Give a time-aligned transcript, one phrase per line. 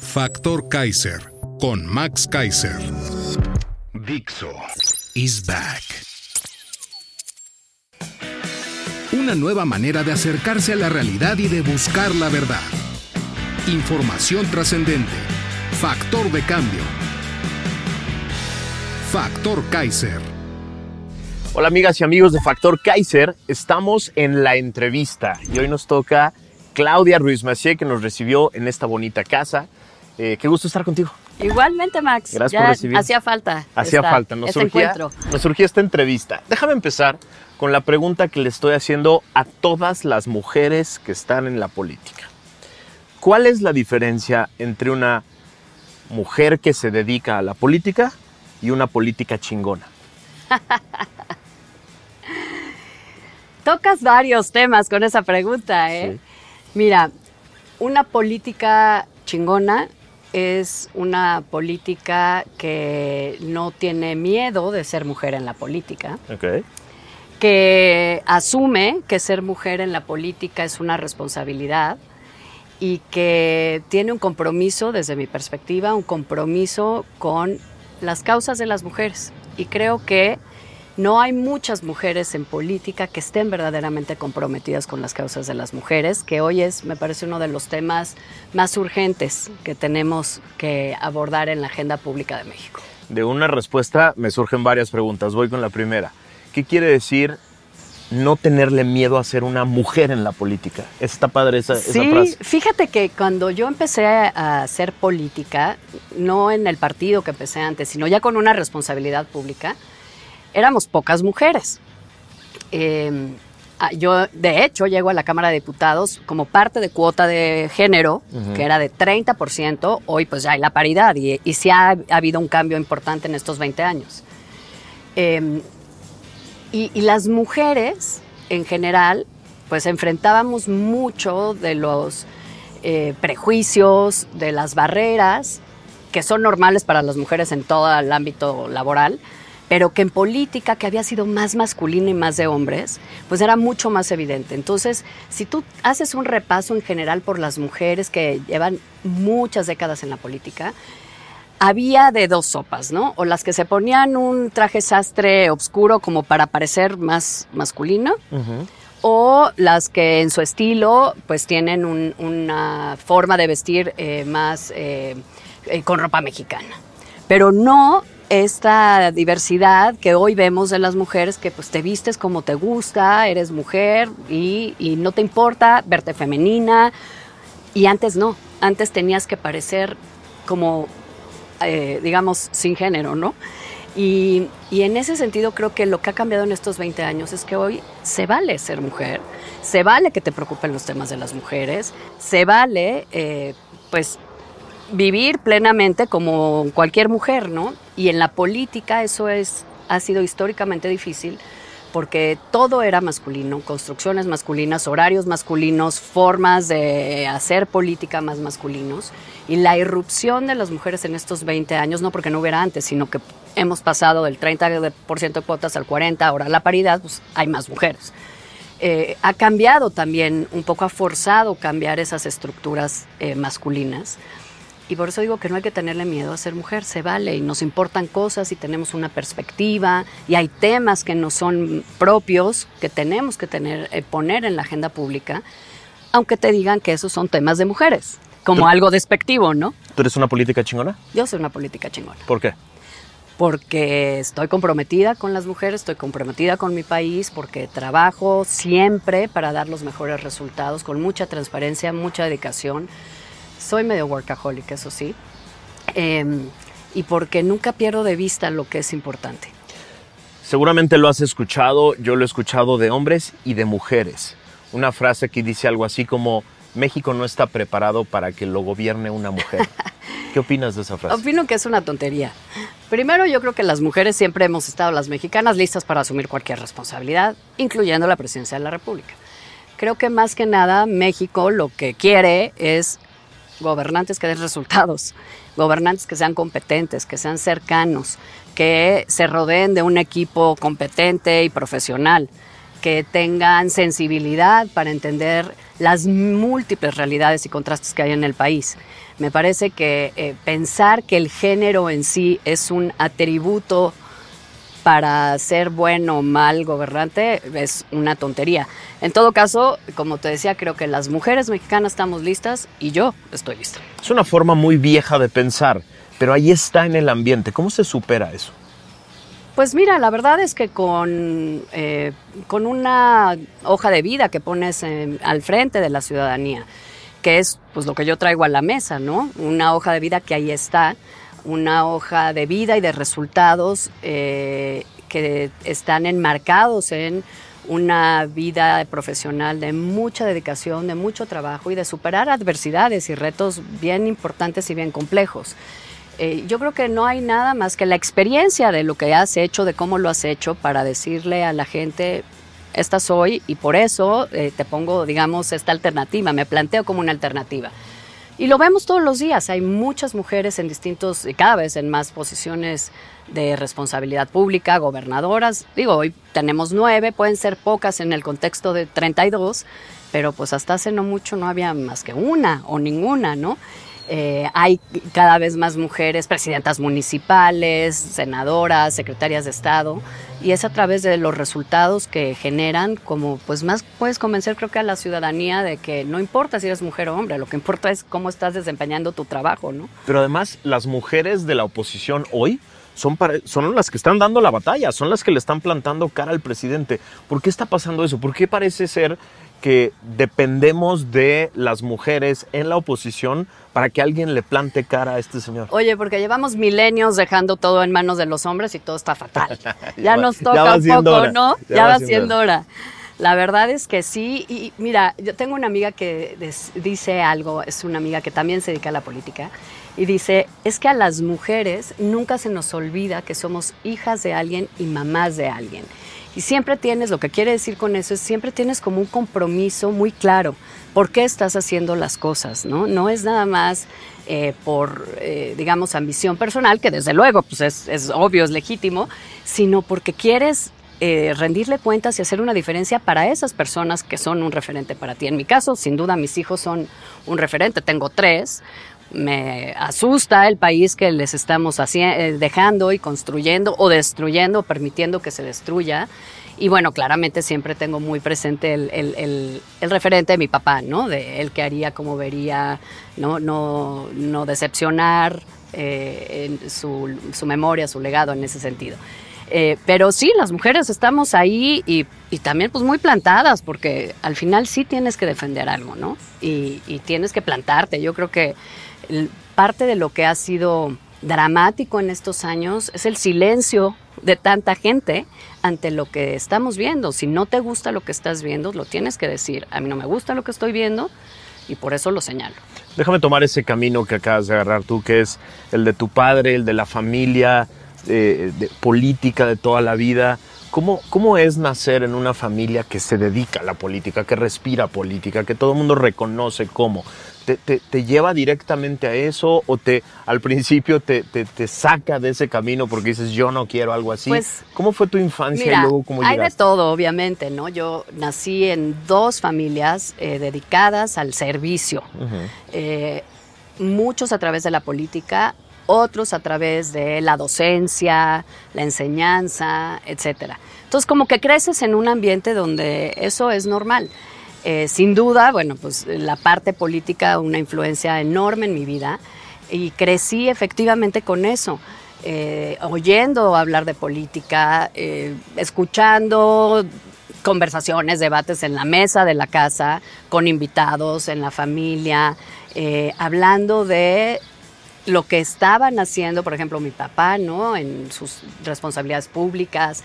[0.00, 1.20] Factor Kaiser
[1.60, 2.76] con Max Kaiser.
[3.92, 4.50] Dixo
[5.14, 5.82] is back.
[9.12, 12.64] Una nueva manera de acercarse a la realidad y de buscar la verdad.
[13.68, 15.12] Información trascendente.
[15.80, 16.82] Factor de cambio.
[19.12, 20.20] Factor Kaiser.
[21.52, 26.34] Hola amigas y amigos de Factor Kaiser, estamos en la entrevista y hoy nos toca
[26.74, 29.66] Claudia Ruiz Macié que nos recibió en esta bonita casa.
[30.18, 31.10] Eh, qué gusto estar contigo.
[31.40, 32.34] Igualmente, Max.
[32.34, 32.96] Gracias Ya por recibir.
[32.96, 33.64] Hacía falta.
[33.74, 35.10] Hacía esta- falta, nos este surgía, encuentro.
[35.32, 36.42] nos surgía esta entrevista.
[36.48, 37.18] Déjame empezar
[37.58, 41.68] con la pregunta que le estoy haciendo a todas las mujeres que están en la
[41.68, 42.28] política.
[43.20, 45.24] ¿Cuál es la diferencia entre una
[46.10, 48.12] mujer que se dedica a la política
[48.62, 49.86] y una política chingona?
[53.64, 56.18] Tocas varios temas con esa pregunta, ¿eh?
[56.74, 57.10] Mira,
[57.78, 59.88] una política chingona
[60.32, 66.64] es una política que no tiene miedo de ser mujer en la política, Ok.
[67.38, 71.98] que asume que ser mujer en la política es una responsabilidad
[72.80, 77.58] y que tiene un compromiso, desde mi perspectiva, un compromiso con
[78.00, 79.32] las causas de las mujeres.
[79.56, 80.38] Y creo que
[80.96, 85.74] no hay muchas mujeres en política que estén verdaderamente comprometidas con las causas de las
[85.74, 88.14] mujeres, que hoy es, me parece, uno de los temas
[88.52, 92.80] más urgentes que tenemos que abordar en la agenda pública de México.
[93.08, 95.34] De una respuesta me surgen varias preguntas.
[95.34, 96.12] Voy con la primera.
[96.52, 97.36] ¿Qué quiere decir
[98.10, 100.84] no tenerle miedo a ser una mujer en la política?
[101.00, 102.36] Está padre esa, esa Sí, frase.
[102.40, 105.76] fíjate que cuando yo empecé a hacer política,
[106.16, 109.74] no en el partido que empecé antes, sino ya con una responsabilidad pública,
[110.54, 111.80] éramos pocas mujeres.
[112.72, 113.28] Eh,
[113.78, 117.70] ah, yo, de hecho, llego a la Cámara de Diputados como parte de cuota de
[117.72, 118.22] género,
[118.54, 121.96] que era de 30%, hoy pues ya hay la paridad y, y sí ha, ha
[122.16, 124.22] habido un cambio importante en estos 20 años.
[125.16, 125.60] Eh,
[126.72, 129.26] y, y las mujeres, en general,
[129.68, 132.26] pues enfrentábamos mucho de los
[132.82, 135.60] eh, prejuicios, de las barreras,
[136.12, 139.18] que son normales para las mujeres en todo el ámbito laboral,
[139.68, 143.56] pero que en política, que había sido más masculina y más de hombres, pues era
[143.56, 144.54] mucho más evidente.
[144.54, 150.02] Entonces, si tú haces un repaso en general por las mujeres que llevan muchas décadas
[150.02, 150.74] en la política,
[151.58, 153.14] había de dos sopas, ¿no?
[153.16, 158.14] O las que se ponían un traje sastre oscuro como para parecer más masculino,
[159.00, 164.72] o las que en su estilo pues tienen un- una forma de vestir eh, más
[164.74, 165.16] eh,
[165.66, 166.74] eh, con ropa mexicana.
[167.28, 168.02] Pero no
[168.42, 173.28] esta diversidad que hoy vemos de las mujeres que pues te vistes como te gusta,
[173.28, 176.92] eres mujer y, y no te importa verte femenina.
[177.74, 179.96] Y antes no, antes tenías que parecer
[180.46, 180.86] como,
[181.60, 183.34] eh, digamos, sin género, ¿no?
[183.96, 187.32] Y, y en ese sentido creo que lo que ha cambiado en estos 20 años
[187.32, 189.20] es que hoy se vale ser mujer,
[189.62, 193.54] se vale que te preocupen los temas de las mujeres, se vale, eh,
[193.92, 194.18] pues,
[194.92, 197.72] vivir plenamente como cualquier mujer, ¿no?
[197.96, 201.38] Y en la política eso es, ha sido históricamente difícil
[201.94, 209.12] porque todo era masculino, construcciones masculinas, horarios masculinos, formas de hacer política más masculinos.
[209.46, 212.84] Y la irrupción de las mujeres en estos 20 años, no porque no hubiera antes,
[212.84, 213.20] sino que
[213.54, 218.12] hemos pasado del 30% de cuotas al 40%, ahora la paridad, pues hay más mujeres.
[218.80, 224.18] Eh, ha cambiado también, un poco ha forzado cambiar esas estructuras eh, masculinas.
[224.88, 227.36] Y por eso digo que no hay que tenerle miedo a ser mujer, se vale
[227.36, 232.68] y nos importan cosas y tenemos una perspectiva y hay temas que no son propios
[232.80, 235.42] que tenemos que tener, eh, poner en la agenda pública,
[236.12, 239.72] aunque te digan que esos son temas de mujeres, como algo despectivo, ¿no?
[239.94, 240.98] ¿Tú eres una política chingona?
[241.14, 242.54] Yo soy una política chingona ¿Por qué?
[243.36, 249.52] porque estoy comprometida con las mujeres, estoy comprometida con mi país, porque trabajo siempre para
[249.52, 252.88] dar los mejores resultados, con mucha transparencia, mucha dedicación.
[253.58, 255.14] Soy medio workaholic, eso sí.
[255.94, 256.42] Em,
[256.94, 259.48] y porque nunca pierdo de vista lo que es importante.
[260.42, 264.36] Seguramente lo has escuchado, yo lo he escuchado de hombres y de mujeres.
[264.72, 269.10] Una frase que dice algo así como, México no está preparado para que lo gobierne
[269.10, 269.66] una mujer.
[270.32, 271.14] ¿Qué opinas de esa frase?
[271.14, 272.32] Opino que es una tontería.
[272.90, 276.58] Primero, yo creo que las mujeres siempre hemos estado, las mexicanas, listas para asumir cualquier
[276.60, 279.14] responsabilidad, incluyendo la presidencia de la República.
[279.76, 282.98] Creo que más que nada México lo que quiere es
[283.60, 285.14] gobernantes que den resultados,
[285.56, 288.18] gobernantes que sean competentes, que sean cercanos,
[288.54, 292.28] que se rodeen de un equipo competente y profesional,
[292.80, 298.76] que tengan sensibilidad para entender las múltiples realidades y contrastes que hay en el país.
[299.18, 303.94] Me parece que eh, pensar que el género en sí es un atributo
[304.84, 308.68] para ser bueno o mal gobernante es una tontería.
[309.00, 313.14] En todo caso, como te decía, creo que las mujeres mexicanas estamos listas y yo
[313.32, 313.80] estoy lista.
[314.00, 315.82] Es una forma muy vieja de pensar,
[316.18, 317.50] pero ahí está en el ambiente.
[317.50, 318.52] ¿Cómo se supera eso?
[319.54, 322.12] Pues mira, la verdad es que con, eh,
[322.46, 326.66] con una hoja de vida que pones al frente de la ciudadanía,
[327.22, 329.30] que es pues lo que yo traigo a la mesa, ¿no?
[329.38, 330.96] Una hoja de vida que ahí está,
[331.44, 337.22] una hoja de vida y de resultados eh, que están enmarcados en
[337.66, 343.62] una vida profesional de mucha dedicación, de mucho trabajo y de superar adversidades y retos
[343.80, 345.56] bien importantes y bien complejos.
[346.18, 349.36] Eh, yo creo que no hay nada más que la experiencia de lo que has
[349.36, 352.22] hecho, de cómo lo has hecho, para decirle a la gente,
[352.72, 357.12] esta soy y por eso eh, te pongo, digamos, esta alternativa, me planteo como una
[357.12, 357.70] alternativa.
[358.36, 361.88] Y lo vemos todos los días, hay muchas mujeres en distintos, y cada vez en
[361.88, 362.90] más posiciones
[363.28, 365.66] de responsabilidad pública, gobernadoras.
[365.76, 369.66] Digo, hoy tenemos nueve, pueden ser pocas en el contexto de 32,
[370.10, 373.56] pero pues hasta hace no mucho no había más que una o ninguna, ¿no?
[374.08, 374.80] Eh, hay
[375.12, 380.02] cada vez más mujeres presidentas municipales, senadoras, secretarias de Estado,
[380.44, 384.68] y es a través de los resultados que generan como pues más puedes convencer creo
[384.68, 387.56] que a la ciudadanía de que no importa si eres mujer o hombre, lo que
[387.56, 389.88] importa es cómo estás desempeñando tu trabajo, ¿no?
[390.04, 392.60] Pero además las mujeres de la oposición hoy
[392.94, 396.30] son, son las que están dando la batalla, son las que le están plantando cara
[396.30, 397.00] al presidente.
[397.26, 398.18] ¿Por qué está pasando eso?
[398.18, 399.18] ¿Por qué parece ser
[399.60, 405.18] que dependemos de las mujeres en la oposición para que alguien le plante cara a
[405.18, 405.68] este señor.
[405.70, 409.58] Oye, porque llevamos milenios dejando todo en manos de los hombres y todo está fatal.
[409.96, 411.56] ya, nos toca un poco, ¿no?
[411.68, 412.64] Ya, va siendo hora.
[413.18, 414.44] La verdad es que sí.
[414.48, 416.36] Y mira, yo tengo una amiga que
[416.74, 419.50] dice algo, es una amiga que también se dedica a la política,
[419.96, 424.34] y dice, es que a las mujeres nunca se nos olvida que somos hijas de
[424.34, 425.84] alguien y mamás de alguien.
[426.36, 429.90] Y siempre tienes, lo que quiere decir con eso es, siempre tienes como un compromiso
[429.90, 430.54] muy claro.
[430.92, 432.64] ¿Por qué estás haciendo las cosas?
[432.64, 433.86] No, no es nada más
[434.26, 439.08] eh, por, eh, digamos, ambición personal, que desde luego pues es, obvio, es legítimo,
[439.44, 440.70] sino porque quieres
[441.00, 445.14] eh, rendirle cuentas y hacer una diferencia para esas personas que son un referente para
[445.14, 445.26] ti.
[445.26, 446.88] En mi caso, sin duda, mis hijos son
[447.26, 447.82] un referente.
[447.82, 448.62] Tengo tres
[449.14, 455.30] me asusta el país que les estamos eh, dejando y construyendo o destruyendo, permitiendo que
[455.30, 456.08] se destruya.
[456.56, 461.08] Y bueno, claramente siempre tengo muy presente el, referente de mi papá, ¿no?
[461.08, 462.78] De él que haría, como vería,
[463.16, 468.96] no, no, no decepcionar eh, en su, memoria, su legado en ese sentido.
[469.50, 472.06] Eh, pero sí, las mujeres estamos ahí y,
[472.38, 476.16] también pues muy plantadas, porque al final sí tienes que defender algo, ¿no?
[476.40, 478.00] Y, y tienes que plantarte.
[478.00, 478.54] Yo creo que
[479.54, 484.74] parte de lo que ha sido dramático en estos años es el silencio de tanta
[484.74, 485.26] gente
[485.62, 487.12] ante lo que estamos viendo.
[487.12, 489.66] Si no te gusta lo que estás viendo, lo tienes que decir.
[489.70, 491.10] A mí no me gusta lo que estoy viendo
[491.68, 492.54] y por eso lo señalo.
[492.96, 495.38] Déjame tomar ese camino que acabas de agarrar tú, que es
[495.72, 497.68] el de tu padre, el de la familia,
[498.06, 500.38] eh, política de toda la vida.
[500.74, 504.88] ¿Cómo, ¿Cómo es nacer en una familia que se dedica a la política, que respira
[504.88, 507.04] política, que todo el mundo reconoce cómo?
[507.44, 511.22] te, lleva directamente a eso o te al principio te,
[511.68, 514.30] saca de ese camino porque dices yo no quiero algo así?
[514.30, 516.42] Pues, ¿Cómo fue tu infancia y luego cómo llegaste?
[516.42, 517.68] Hay de todo, obviamente, ¿no?
[517.68, 522.02] Yo nací en dos familias eh, dedicadas al servicio.
[522.72, 523.22] Eh,
[523.78, 525.54] muchos a través de la política,
[525.86, 530.58] otros a través de la docencia, la enseñanza, etcétera.
[530.84, 534.10] Entonces, como que creces en un ambiente donde eso es normal.
[534.64, 539.20] Eh, sin duda, bueno, pues la parte política, una influencia enorme en mi vida
[539.70, 541.78] y crecí efectivamente con eso.
[542.22, 546.82] Eh, oyendo hablar de política, eh, escuchando
[547.42, 550.00] conversaciones, debates en la mesa de la casa,
[550.30, 552.36] con invitados, en la familia,
[553.18, 554.40] hablando de
[555.06, 557.76] lo que estaban haciendo, por ejemplo, mi papá, ¿no?
[557.76, 560.02] En sus responsabilidades públicas,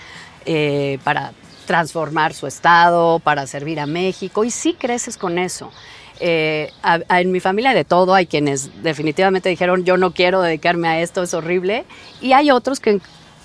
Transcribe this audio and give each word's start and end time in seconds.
para 1.03 1.33
transformar 1.65 2.33
su 2.33 2.47
estado, 2.47 3.19
para 3.19 3.45
servir 3.45 3.79
a 3.79 3.85
México, 3.85 4.43
y 4.43 4.49
sí 4.49 4.73
creces 4.73 5.17
con 5.17 5.37
eso. 5.37 5.71
Eh, 6.19 6.71
en 7.09 7.31
mi 7.31 7.39
familia 7.39 7.73
de 7.73 7.85
todo, 7.85 8.13
hay 8.15 8.25
quienes 8.25 8.83
definitivamente 8.83 9.49
dijeron 9.49 9.85
yo 9.85 9.95
no 9.95 10.11
quiero 10.11 10.41
dedicarme 10.41 10.87
a 10.87 10.99
esto, 10.99 11.21
es 11.21 11.33
horrible, 11.33 11.85
y 12.21 12.33
hay 12.33 12.51
otros 12.51 12.79
que 12.79 12.99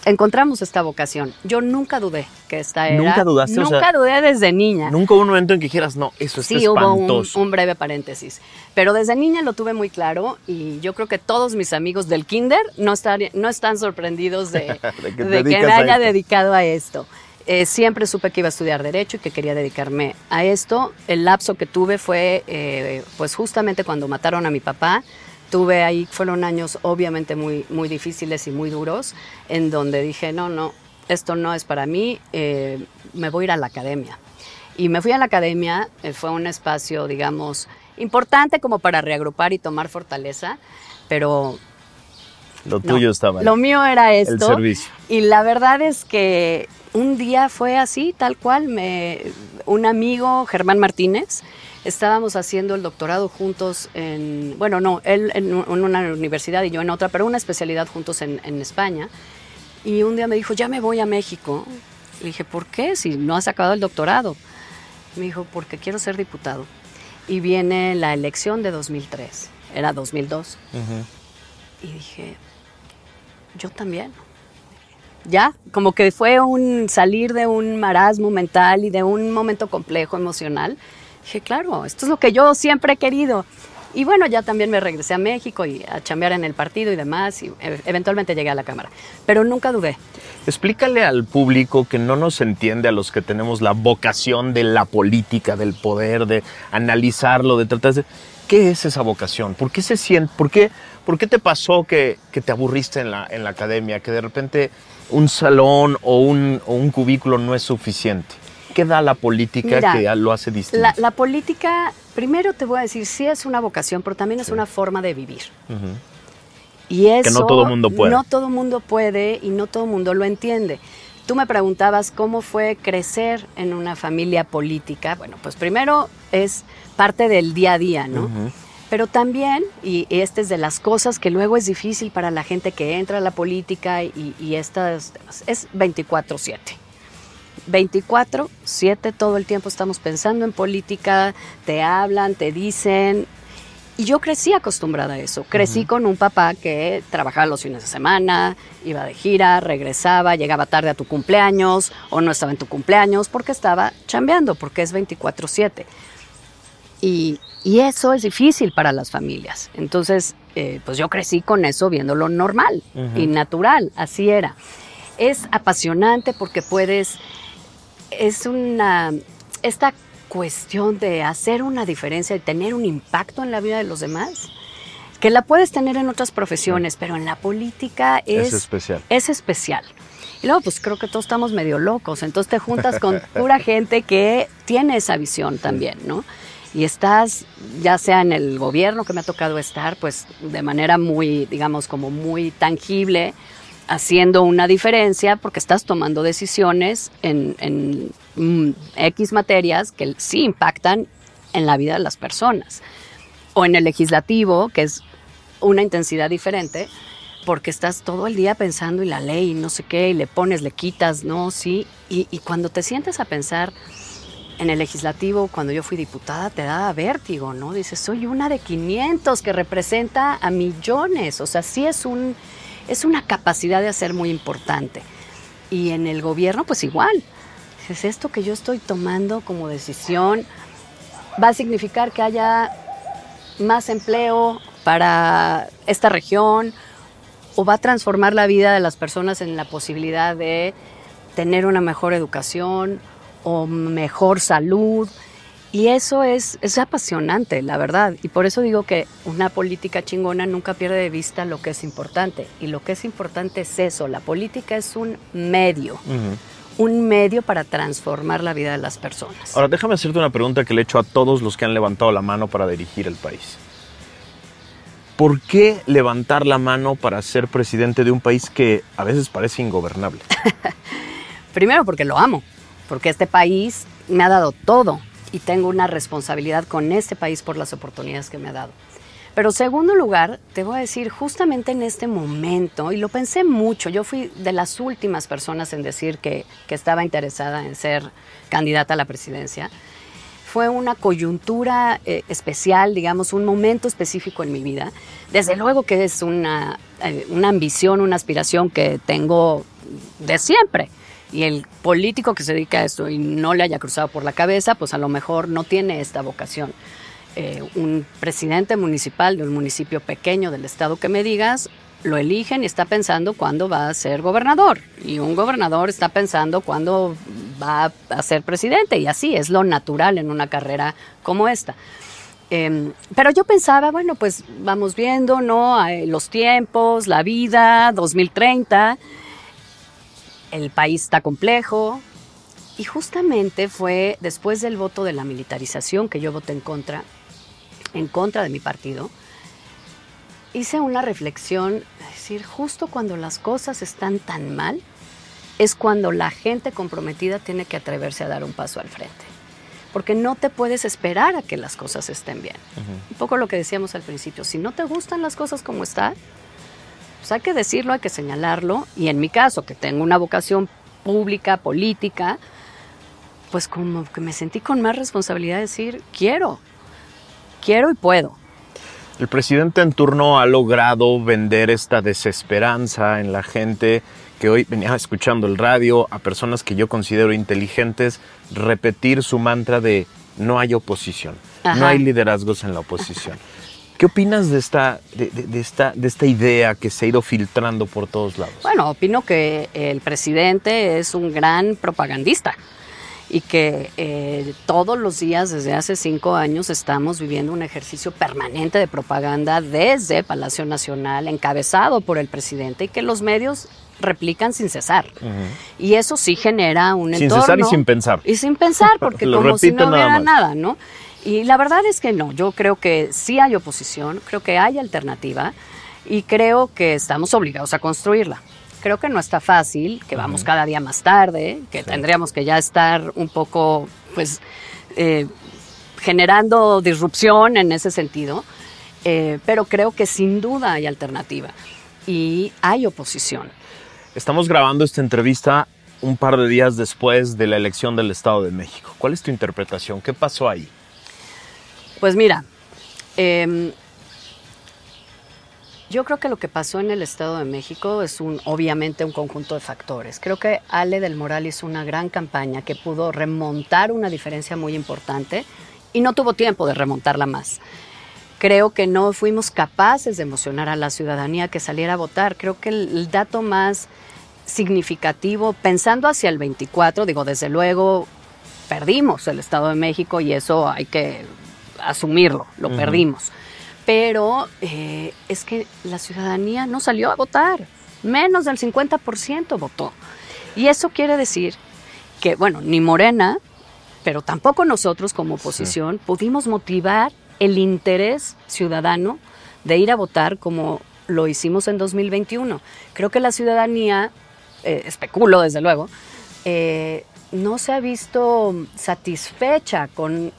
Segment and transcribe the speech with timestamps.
[0.04, 1.32] encontramos esta vocación.
[1.44, 3.02] Yo nunca dudé que esta era.
[3.02, 3.58] ¿Nunca dudaste?
[3.58, 4.90] O Nunca sea, dudé desde niña.
[4.90, 7.74] Nunca hubo un momento en que dijeras, no, eso está Sí, hubo un, un breve
[7.74, 8.40] paréntesis.
[8.74, 12.26] Pero desde niña lo tuve muy claro y yo creo que todos mis amigos del
[12.26, 17.06] kinder no están, no están sorprendidos de, De que de me haya dedicado a esto.
[17.46, 20.92] Eh, siempre supe que iba a estudiar Derecho y que quería dedicarme a esto.
[21.08, 25.04] El lapso que tuve fue, eh, pues justamente cuando mataron a mi papá,
[25.50, 29.14] tuve ahí, fueron años obviamente muy, muy difíciles y muy duros,
[29.48, 30.72] en donde dije, no, no,
[31.08, 34.18] esto no es para mí, eh, me voy a ir a la academia.
[34.76, 39.52] Y me fui a la academia, eh, fue un espacio, digamos, importante como para reagrupar
[39.52, 40.58] y tomar fortaleza,
[41.08, 41.58] pero
[42.64, 43.44] Lo no, tuyo estaba ahí.
[43.44, 44.46] Lo mío era esto.
[44.46, 44.90] servicio.
[45.08, 48.68] Y la verdad es que un día fue así, tal cual.
[48.68, 49.22] Me,
[49.66, 51.42] un amigo, Germán Martínez,
[51.84, 56.70] estábamos haciendo el doctorado juntos en, bueno, no, él en, un- en una universidad y
[56.70, 59.08] yo en otra, pero una especialidad juntos en, en España.
[59.84, 61.66] Y un día me dijo, ya me voy a México.
[62.20, 62.96] Le dije, ¿por qué?
[62.96, 64.34] Si no has acabado el doctorado.
[65.16, 66.64] Me dijo, porque quiero ser diputado.
[67.28, 70.56] Y viene la elección de 2003, era 2002.
[71.82, 72.36] Y dije,
[73.58, 74.12] yo también.
[75.26, 80.16] Ya, como que fue un salir de un marasmo mental y de un momento complejo
[80.18, 80.76] emocional.
[81.24, 83.44] Dije, claro, esto es lo que yo siempre he querido.
[83.94, 86.96] Y bueno, ya también me regresé a México y a chambear en el partido y
[86.96, 88.90] demás, y e- eventualmente llegué a la Cámara.
[89.24, 89.96] Pero nunca dudé.
[90.46, 94.84] Explícale al público que no nos entiende, a los que tenemos la vocación de la
[94.84, 98.04] política, del poder, de analizarlo, de tratar de...
[98.48, 99.54] ¿Qué es esa vocación?
[99.54, 100.30] ¿Por qué se siente?
[100.36, 100.70] ¿Por qué,
[101.06, 104.00] por qué te pasó que, que te aburriste en la, en la academia?
[104.00, 104.70] Que de repente
[105.08, 108.34] un salón o un, o un cubículo no es suficiente.
[108.74, 110.82] ¿Qué da la política Mira, que lo hace distinto?
[110.82, 114.48] La, la política, primero te voy a decir, sí es una vocación, pero también es
[114.48, 115.42] una forma de vivir.
[116.88, 118.10] Y eso no todo mundo puede.
[118.10, 120.80] No todo mundo puede y no todo mundo lo entiende.
[121.26, 125.14] Tú me preguntabas cómo fue crecer en una familia política.
[125.14, 126.64] Bueno, pues primero es
[126.96, 128.28] parte del día a día, ¿no?
[128.90, 132.72] Pero también, y esta es de las cosas que luego es difícil para la gente
[132.72, 135.12] que entra a la política y, y estas,
[135.46, 136.58] es 24/7.
[137.68, 143.26] 24/7 todo el tiempo estamos pensando en política, te hablan, te dicen,
[143.96, 145.44] y yo crecí acostumbrada a eso.
[145.44, 150.66] Crecí con un papá que trabajaba los fines de semana, iba de gira, regresaba, llegaba
[150.66, 154.92] tarde a tu cumpleaños o no estaba en tu cumpleaños porque estaba chambeando, porque es
[154.92, 155.86] 24/7.
[157.00, 159.70] Y, y eso es difícil para las familias.
[159.74, 162.82] Entonces, eh, pues yo crecí con eso viéndolo normal
[163.16, 164.54] y natural, así era.
[165.18, 167.18] Es apasionante porque puedes,
[168.20, 169.12] es una,
[169.62, 169.92] esta
[170.28, 174.50] cuestión de hacer una diferencia y tener un impacto en la vida de los demás,
[175.20, 179.02] que la puedes tener en otras profesiones, pero en la política es, Es especial.
[179.08, 179.84] Es especial.
[180.42, 184.02] Y luego, pues creo que todos estamos medio locos, entonces te juntas con pura gente
[184.02, 186.24] que tiene esa visión también, ¿no?
[186.74, 187.46] Y estás,
[187.80, 191.86] ya sea en el gobierno que me ha tocado estar, pues de manera muy, digamos,
[191.86, 193.32] como muy tangible,
[193.88, 201.06] haciendo una diferencia porque estás tomando decisiones en, mm, X materias que sí impactan
[201.52, 202.82] en la vida de las personas.
[203.52, 205.02] O en el legislativo, que es
[205.60, 206.88] una intensidad diferente,
[207.46, 210.62] porque estás todo el día pensando y la ley no sé qué, y le pones,
[210.62, 211.86] le quitas, no, sí.
[212.08, 213.72] Y, y cuando te sientes a pensar
[214.58, 217.72] en el legislativo, cuando yo fui diputada, te da vértigo, ¿no?
[217.72, 221.40] Dices, soy una de 500 que representa a millones.
[221.40, 222.34] O sea, sí es, un,
[222.88, 225.02] es una capacidad de hacer muy importante.
[225.70, 227.22] Y en el gobierno, pues igual.
[227.88, 230.46] Es esto que yo estoy tomando como decisión.
[231.42, 232.72] Va a significar que haya
[233.58, 236.72] más empleo para esta región
[237.56, 240.74] o va a transformar la vida de las personas en la posibilidad de
[241.34, 243.00] tener una mejor educación
[243.42, 245.08] o mejor salud.
[245.74, 248.14] Y eso es, es apasionante, la verdad.
[248.22, 251.82] Y por eso digo que una política chingona nunca pierde de vista lo que es
[251.82, 252.46] importante.
[252.60, 254.06] Y lo que es importante es eso.
[254.06, 255.98] La política es un medio.
[256.78, 259.56] Un medio para transformar la vida de las personas.
[259.56, 262.12] Ahora, déjame hacerte una pregunta que le he hecho a todos los que han levantado
[262.12, 263.56] la mano para dirigir el país.
[265.16, 269.62] ¿Por qué levantar la mano para ser presidente de un país que a veces parece
[269.62, 270.20] ingobernable?
[271.52, 272.44] Primero porque lo amo,
[272.88, 275.00] porque este país me ha dado todo
[275.34, 278.70] y tengo una responsabilidad con este país por las oportunidades que me ha dado.
[279.34, 283.90] Pero segundo lugar, te voy a decir, justamente en este momento, y lo pensé mucho,
[283.90, 288.12] yo fui de las últimas personas en decir que, que estaba interesada en ser
[288.48, 289.70] candidata a la presidencia,
[290.46, 294.92] fue una coyuntura eh, especial, digamos, un momento específico en mi vida.
[295.32, 299.64] Desde luego que es una, eh, una ambición, una aspiración que tengo
[300.20, 300.90] de siempre.
[301.34, 304.32] Y el político que se dedica a esto y no le haya cruzado por la
[304.32, 306.72] cabeza, pues a lo mejor no tiene esta vocación.
[307.34, 311.68] Eh, un presidente municipal de un municipio pequeño del estado que me digas,
[312.04, 314.78] lo eligen y está pensando cuándo va a ser gobernador.
[315.04, 317.16] Y un gobernador está pensando cuándo
[317.60, 318.98] va a ser presidente.
[318.98, 321.74] Y así es lo natural en una carrera como esta.
[322.50, 325.78] Em, pero yo pensaba, bueno, pues vamos viendo, ¿no?
[326.06, 328.98] Los tiempos, la vida, 2030,
[330.62, 332.00] el país está complejo.
[332.76, 337.04] Y justamente fue después del voto de la militarización que yo voté en contra,
[337.92, 339.10] en contra de mi partido,
[340.54, 344.80] hice una reflexión, es decir, justo cuando las cosas están tan mal,
[345.58, 349.24] es cuando la gente comprometida tiene que atreverse a dar un paso al frente.
[349.92, 352.56] Porque no te puedes esperar a que las cosas estén bien.
[353.10, 356.14] Un poco lo que decíamos al principio, si no te gustan las cosas como están,
[357.24, 358.86] pues hay que decirlo, hay que señalarlo.
[358.98, 360.68] Y en mi caso, que tengo una vocación
[361.04, 362.38] pública, política,
[363.50, 366.58] pues como que me sentí con más responsabilidad de decir, quiero,
[367.64, 368.36] quiero y puedo.
[369.18, 374.02] El presidente en turno ha logrado vender esta desesperanza en la gente
[374.38, 378.20] que hoy venía escuchando el radio, a personas que yo considero inteligentes,
[378.52, 383.38] repetir su mantra de no hay oposición, no hay liderazgos en la oposición.
[383.98, 388.08] ¿Qué opinas de esta, de, esta, de esta idea que se ha ido filtrando por
[388.08, 388.54] todos lados?
[388.62, 392.54] Bueno, opino que el presidente es un gran propagandista
[393.30, 398.78] y que eh, todos los días desde hace cinco años estamos viviendo un ejercicio permanente
[398.78, 403.68] de propaganda desde Palacio Nacional, encabezado por el presidente, y que los medios
[404.00, 405.06] replican sin cesar.
[405.78, 407.34] Y eso sí genera un entorno.
[407.34, 408.20] Sin cesar y sin pensar.
[408.24, 410.76] Y sin pensar, porque como si no hubiera nada, ¿no?
[411.24, 414.78] Y la verdad es que no, yo creo que sí hay oposición, creo que hay
[414.78, 415.54] alternativa
[416.04, 418.42] y creo que estamos obligados a construirla.
[418.82, 422.58] Creo que no está fácil, que vamos cada día más tarde, que tendríamos que ya
[422.58, 424.42] estar un poco, pues,
[424.96, 425.26] eh,
[425.98, 428.44] generando disrupción en ese sentido,
[429.06, 431.48] eh, pero creo que sin duda hay alternativa
[432.06, 433.50] y hay oposición.
[434.14, 435.66] Estamos grabando esta entrevista
[436.02, 438.94] un par de días después de la elección del Estado de México.
[438.98, 440.02] ¿Cuál es tu interpretación?
[440.02, 440.68] ¿Qué pasó ahí?
[442.04, 442.44] Pues mira,
[443.16, 443.72] eh,
[445.88, 449.12] yo creo que lo que pasó en el Estado de México es un, obviamente un
[449.12, 450.20] conjunto de factores.
[450.20, 454.74] Creo que Ale del Moral hizo una gran campaña que pudo remontar una diferencia muy
[454.74, 455.46] importante
[455.94, 457.62] y no tuvo tiempo de remontarla más.
[458.38, 462.36] Creo que no fuimos capaces de emocionar a la ciudadanía que saliera a votar.
[462.36, 463.88] Creo que el, dato más
[464.44, 468.06] significativo, pensando hacia el 24, digo, desde luego
[468.68, 471.24] perdimos el Estado de México y eso hay que
[471.88, 473.30] asumirlo, lo perdimos
[473.86, 477.66] pero eh, es que la ciudadanía no salió a votar,
[478.02, 479.92] menos del 50% votó.
[480.56, 481.54] Y eso quiere decir
[482.20, 483.38] que, bueno, ni Morena,
[484.02, 489.18] pero tampoco nosotros como oposición pudimos motivar el interés ciudadano
[489.64, 492.60] de ir a votar como lo hicimos en 2021.
[492.92, 494.12] Creo que la ciudadanía,
[494.62, 495.88] eh, especulo desde luego,
[496.44, 500.32] eh, no se ha visto satisfecha con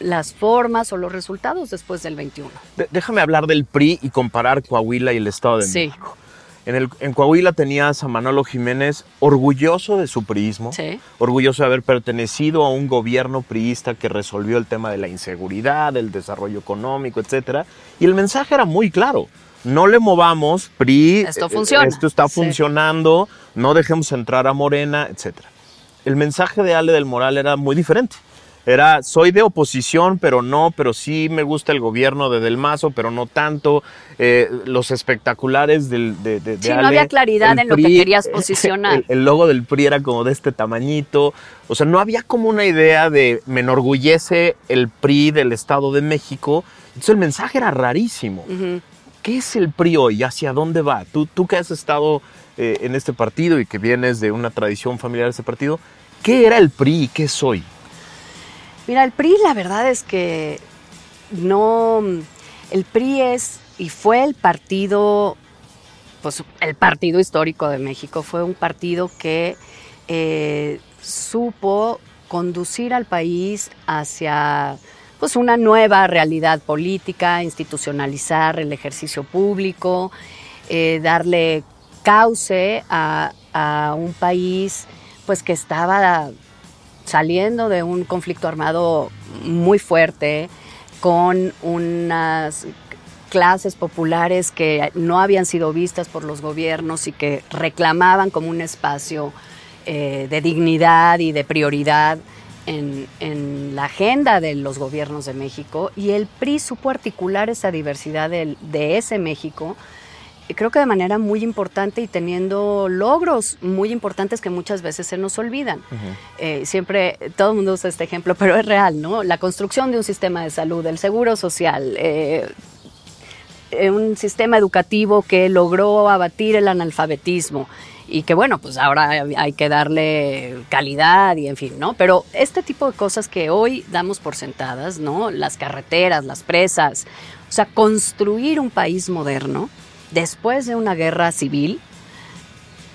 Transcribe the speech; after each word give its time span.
las 0.00 0.34
formas 0.34 0.92
o 0.92 0.96
los 0.96 1.12
resultados 1.12 1.70
después 1.70 2.02
del 2.02 2.16
21. 2.16 2.50
déjame 2.90 3.20
hablar 3.20 3.46
del 3.46 3.64
PRI 3.64 3.98
y 4.02 4.10
comparar 4.10 4.62
Coahuila 4.62 5.12
y 5.12 5.16
el 5.16 5.26
Estado 5.26 5.58
de 5.58 5.66
México. 5.66 6.16
En, 6.66 6.74
el, 6.74 6.90
en, 7.00 7.14
Coahuila 7.14 7.52
tenías 7.52 8.04
a 8.04 8.08
Manolo 8.08 8.44
Jiménez 8.44 9.06
orgulloso 9.20 9.96
de 9.96 10.06
su 10.06 10.24
priismo, 10.24 10.70
orgulloso 11.18 11.62
de 11.62 11.66
haber 11.66 11.82
pertenecido 11.82 12.62
a 12.64 12.70
un 12.70 12.88
gobierno 12.88 13.40
priista 13.40 13.94
que 13.94 14.10
resolvió 14.10 14.58
el 14.58 14.66
tema 14.66 14.90
de 14.90 14.98
la 14.98 15.08
inseguridad, 15.08 15.96
el 15.96 16.12
desarrollo 16.12 16.58
económico, 16.58 17.20
etc. 17.20 17.64
Y 17.98 18.04
el 18.04 18.14
mensaje 18.14 18.54
era 18.54 18.66
muy 18.66 18.90
claro. 18.90 19.28
No 19.64 19.86
le 19.86 19.98
movamos, 19.98 20.70
PRI, 20.76 21.20
esto, 21.20 21.46
eh, 21.46 21.48
funciona. 21.48 21.88
esto 21.88 22.06
está 22.06 22.28
funcionando, 22.28 23.30
no 23.54 23.72
dejemos 23.72 24.12
entrar 24.12 24.46
a 24.46 24.52
Morena, 24.52 25.08
etc. 25.10 25.36
El 26.04 26.16
mensaje 26.16 26.62
de 26.62 26.74
Ale 26.74 26.92
del 26.92 27.06
Moral 27.06 27.38
era 27.38 27.56
muy 27.56 27.74
diferente. 27.76 28.16
Era, 28.68 29.02
soy 29.02 29.30
de 29.30 29.40
oposición, 29.40 30.18
pero 30.18 30.42
no, 30.42 30.74
pero 30.76 30.92
sí 30.92 31.28
me 31.30 31.42
gusta 31.42 31.72
el 31.72 31.80
gobierno 31.80 32.28
de 32.28 32.40
Del 32.40 32.58
Mazo, 32.58 32.90
pero 32.90 33.10
no 33.10 33.24
tanto. 33.24 33.82
Eh, 34.18 34.50
los 34.66 34.90
espectaculares 34.90 35.88
del, 35.88 36.22
de, 36.22 36.38
de, 36.38 36.58
Sí, 36.60 36.68
no 36.68 36.86
había 36.86 37.06
claridad 37.06 37.58
en 37.58 37.68
lo 37.68 37.76
que 37.76 37.84
querías 37.84 38.28
posicionar. 38.28 39.04
El, 39.08 39.24
logo 39.24 39.46
del 39.46 39.64
PRI 39.64 39.86
era 39.86 40.02
como 40.02 40.22
de 40.22 40.32
este 40.32 40.52
tamañito. 40.52 41.32
O 41.66 41.74
sea, 41.74 41.86
no 41.86 41.98
había 41.98 42.22
como 42.22 42.50
una 42.50 42.66
idea 42.66 43.08
de 43.08 43.40
me 43.46 43.60
enorgullece 43.60 44.54
el 44.68 44.90
PRI 44.90 45.30
del 45.30 45.52
Estado 45.52 45.90
de 45.90 46.02
México. 46.02 46.62
Entonces 46.88 47.08
el 47.08 47.16
mensaje 47.16 47.56
era 47.56 47.70
rarísimo. 47.70 48.44
¿Qué 49.22 49.38
es 49.38 49.56
el 49.56 49.72
PRI 49.72 49.96
hoy? 49.96 50.22
¿Hacia 50.22 50.52
dónde 50.52 50.82
va? 50.82 51.06
Tú, 51.10 51.24
tú 51.24 51.46
que 51.46 51.56
has 51.56 51.70
estado 51.70 52.20
eh, 52.58 52.76
en 52.82 52.94
este 52.94 53.14
partido 53.14 53.60
y 53.60 53.64
que 53.64 53.78
vienes 53.78 54.20
de 54.20 54.30
una 54.30 54.50
tradición 54.50 54.98
familiar 54.98 55.28
de 55.28 55.30
ese 55.30 55.42
partido, 55.42 55.80
¿qué 56.22 56.44
era 56.44 56.58
el 56.58 56.68
PRI 56.68 57.04
y 57.04 57.08
qué 57.08 57.24
es 57.24 57.42
hoy? 57.42 57.62
Mira, 58.88 59.04
el 59.04 59.12
PRI 59.12 59.36
la 59.44 59.52
verdad 59.52 59.88
es 59.90 60.02
que 60.02 60.58
no, 61.30 62.02
el 62.70 62.84
PRI 62.84 63.20
es 63.20 63.60
y 63.76 63.90
fue 63.90 64.24
el 64.24 64.34
partido, 64.34 65.36
pues 66.22 66.42
el 66.60 66.74
partido 66.74 67.20
histórico 67.20 67.68
de 67.68 67.78
México, 67.78 68.22
fue 68.22 68.42
un 68.42 68.54
partido 68.54 69.10
que 69.18 69.58
eh, 70.08 70.80
supo 71.02 72.00
conducir 72.28 72.94
al 72.94 73.04
país 73.04 73.70
hacia 73.86 74.78
pues 75.20 75.36
una 75.36 75.58
nueva 75.58 76.06
realidad 76.06 76.62
política, 76.62 77.42
institucionalizar 77.42 78.58
el 78.58 78.72
ejercicio 78.72 79.22
público, 79.22 80.12
eh, 80.70 80.98
darle 81.02 81.62
cauce 82.02 82.82
a, 82.88 83.32
a, 83.52 83.94
un 83.94 84.14
país 84.14 84.86
pues 85.26 85.42
que 85.42 85.52
estaba 85.52 86.30
saliendo 87.08 87.68
de 87.68 87.82
un 87.82 88.04
conflicto 88.04 88.46
armado 88.46 89.10
muy 89.42 89.78
fuerte, 89.78 90.48
con 91.00 91.52
unas 91.62 92.66
clases 93.28 93.74
populares 93.74 94.50
que 94.50 94.90
no 94.94 95.20
habían 95.20 95.46
sido 95.46 95.72
vistas 95.72 96.08
por 96.08 96.24
los 96.24 96.40
gobiernos 96.40 97.06
y 97.06 97.12
que 97.12 97.42
reclamaban 97.50 98.30
como 98.30 98.48
un 98.48 98.60
espacio 98.60 99.32
eh, 99.86 100.26
de 100.30 100.40
dignidad 100.40 101.18
y 101.18 101.32
de 101.32 101.44
prioridad 101.44 102.18
en, 102.66 103.06
la 103.74 103.84
agenda 103.84 104.40
de 104.40 104.54
los 104.54 104.78
gobiernos 104.78 105.24
de 105.24 105.34
México. 105.34 105.90
Y 105.96 106.10
el 106.10 106.26
PRI 106.26 106.58
supo 106.58 106.90
articular 106.90 107.48
esa 107.48 107.70
diversidad 107.70 108.28
de 108.28 108.96
ese 108.98 109.18
México 109.18 109.76
creo 110.54 110.70
que 110.70 110.78
de 110.78 110.86
manera 110.86 111.18
muy 111.18 111.42
importante 111.42 112.00
y 112.00 112.06
teniendo 112.06 112.88
logros 112.88 113.58
muy 113.60 113.92
importantes 113.92 114.40
que 114.40 114.50
muchas 114.50 114.82
veces 114.82 115.06
se 115.06 115.18
nos 115.18 115.38
olvidan. 115.38 115.80
eh, 116.38 116.62
siempre, 116.64 117.18
todo 117.36 117.50
el 117.50 117.56
mundo 117.56 117.74
usa 117.74 117.88
este 117.88 118.04
ejemplo, 118.04 118.34
pero 118.34 118.56
es 118.56 118.66
real, 118.66 119.00
¿no? 119.00 119.22
La 119.22 119.38
construcción 119.38 119.90
de 119.90 119.98
un 119.98 120.04
sistema 120.04 120.42
de 120.42 120.50
salud, 120.50 120.84
el 120.86 120.98
seguro 120.98 121.36
social, 121.36 121.94
eh, 121.98 122.48
un 123.90 124.16
sistema 124.16 124.56
educativo 124.56 125.22
que 125.22 125.48
logró 125.48 126.08
abatir 126.08 126.56
el 126.56 126.68
analfabetismo 126.68 127.68
y 128.08 128.22
que 128.22 128.32
bueno, 128.32 128.58
pues 128.58 128.78
ahora 128.78 129.10
hay 129.36 129.52
que 129.52 129.68
darle 129.68 130.56
calidad 130.70 131.36
y 131.36 131.46
en 131.46 131.56
fin, 131.56 131.78
¿no? 131.78 131.92
Pero 131.92 132.24
este 132.32 132.62
tipo 132.62 132.90
de 132.90 132.96
cosas 132.96 133.28
que 133.28 133.50
hoy 133.50 133.84
damos 133.90 134.18
por 134.18 134.34
sentadas, 134.34 134.98
¿no? 134.98 135.30
Las 135.30 135.58
carreteras, 135.58 136.24
las 136.24 136.42
presas, 136.42 137.06
o 137.48 137.52
sea, 137.52 137.66
construir 137.66 138.60
un 138.60 138.70
país 138.70 139.10
moderno 139.10 139.68
después 140.10 140.66
de 140.66 140.74
una 140.74 140.94
guerra 140.94 141.32
civil, 141.32 141.80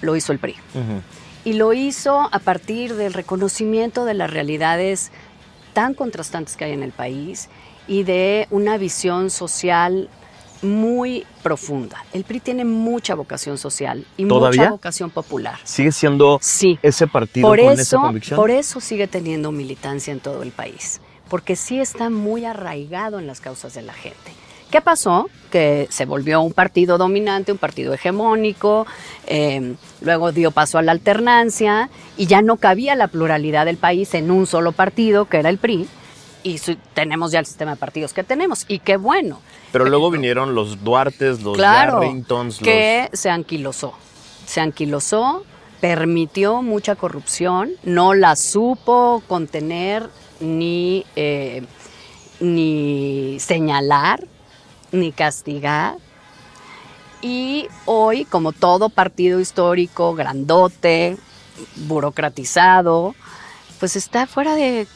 lo 0.01 0.15
hizo 0.15 0.31
el 0.31 0.39
PRI. 0.39 0.55
Uh 0.73 0.77
-huh. 0.77 1.01
Y 1.45 1.53
lo 1.53 1.73
hizo 1.73 2.29
a 2.31 2.39
partir 2.39 2.95
del 2.95 3.13
reconocimiento 3.13 4.05
de 4.05 4.13
las 4.13 4.31
realidades 4.31 5.11
tan 5.73 5.93
contrastantes 5.93 6.55
que 6.55 6.65
hay 6.65 6.71
en 6.71 6.83
el 6.83 6.91
país 6.91 7.49
y 7.87 8.03
de 8.03 8.47
una 8.49 8.77
visión 8.77 9.29
social 9.29 10.09
muy 10.61 11.25
profunda. 11.41 12.05
El 12.13 12.23
PRI 12.23 12.39
tiene 12.39 12.65
mucha 12.65 13.15
vocación 13.15 13.57
social 13.57 14.05
y 14.15 14.25
¿Todavía? 14.25 14.61
mucha 14.61 14.71
vocación 14.71 15.09
popular. 15.09 15.59
¿Sigue 15.63 15.91
siendo 15.91 16.39
sí. 16.41 16.79
ese 16.81 17.05
partido 17.07 17.49
por 17.49 17.59
con 17.59 17.73
eso, 17.73 17.81
esa 17.81 17.97
convicción? 17.97 18.37
Por 18.37 18.49
eso 18.49 18.79
sigue 18.79 19.07
teniendo 19.07 19.51
militancia 19.51 20.13
en 20.13 20.21
todo 20.21 20.41
el 20.41 20.51
país, 20.51 21.01
porque 21.29 21.57
sí 21.57 21.79
está 21.79 22.09
muy 22.09 22.45
arraigado 22.45 23.19
en 23.19 23.27
las 23.27 23.41
causas 23.41 23.73
de 23.73 23.81
la 23.81 23.93
gente. 23.93 24.31
¿Qué 24.71 24.79
pasó? 24.81 25.29
Que 25.53 25.87
se 25.91 26.05
volvió 26.05 26.41
un 26.41 26.51
partido 26.51 26.97
dominante, 26.97 27.51
un 27.51 27.59
partido 27.59 27.93
hegemónico, 27.93 28.87
eh, 29.27 29.75
luego 30.01 30.31
dio 30.31 30.49
paso 30.49 30.79
a 30.79 30.81
la 30.81 30.91
alternancia 30.91 31.91
y 32.17 32.25
ya 32.25 32.41
no 32.41 32.57
cabía 32.57 32.95
la 32.95 33.07
pluralidad 33.07 33.67
del 33.67 33.77
país 33.77 34.15
en 34.15 34.31
un 34.31 34.47
solo 34.47 34.71
partido, 34.71 35.25
que 35.25 35.37
era 35.37 35.49
el 35.49 35.59
PRI, 35.59 35.87
y 36.41 36.59
tenemos 36.95 37.31
ya 37.31 37.37
el 37.37 37.45
sistema 37.45 37.71
de 37.71 37.77
partidos 37.77 38.13
que 38.13 38.23
tenemos, 38.23 38.65
y 38.67 38.79
qué 38.79 38.97
bueno. 38.97 39.41
Pero 39.71 39.85
luego 39.85 40.09
vinieron 40.09 40.55
los 40.55 40.83
Duartes, 40.83 41.43
los 41.43 41.55
claro, 41.55 42.01
Yarringtons, 42.01 42.57
que 42.57 43.09
se 43.13 43.29
anquilosó. 43.29 43.93
Se 44.47 44.59
anquilosó, 44.59 45.45
permitió 45.81 46.63
mucha 46.63 46.95
corrupción, 46.95 47.73
no 47.83 48.15
la 48.15 48.35
supo 48.35 49.21
contener 49.27 50.09
ni, 50.39 51.05
eh, 51.15 51.61
ni 52.39 53.37
señalar, 53.39 54.27
ni 54.93 55.11
castigar. 55.11 55.97
Y 57.21 57.67
hoy, 57.85 58.25
como 58.25 58.51
todo 58.53 58.89
partido 58.89 59.39
histórico, 59.39 60.13
grandote, 60.13 61.17
burocratizado, 61.87 63.15
pues 63.79 63.95
está 63.95 64.27
fuera 64.27 64.55
de 64.55 64.87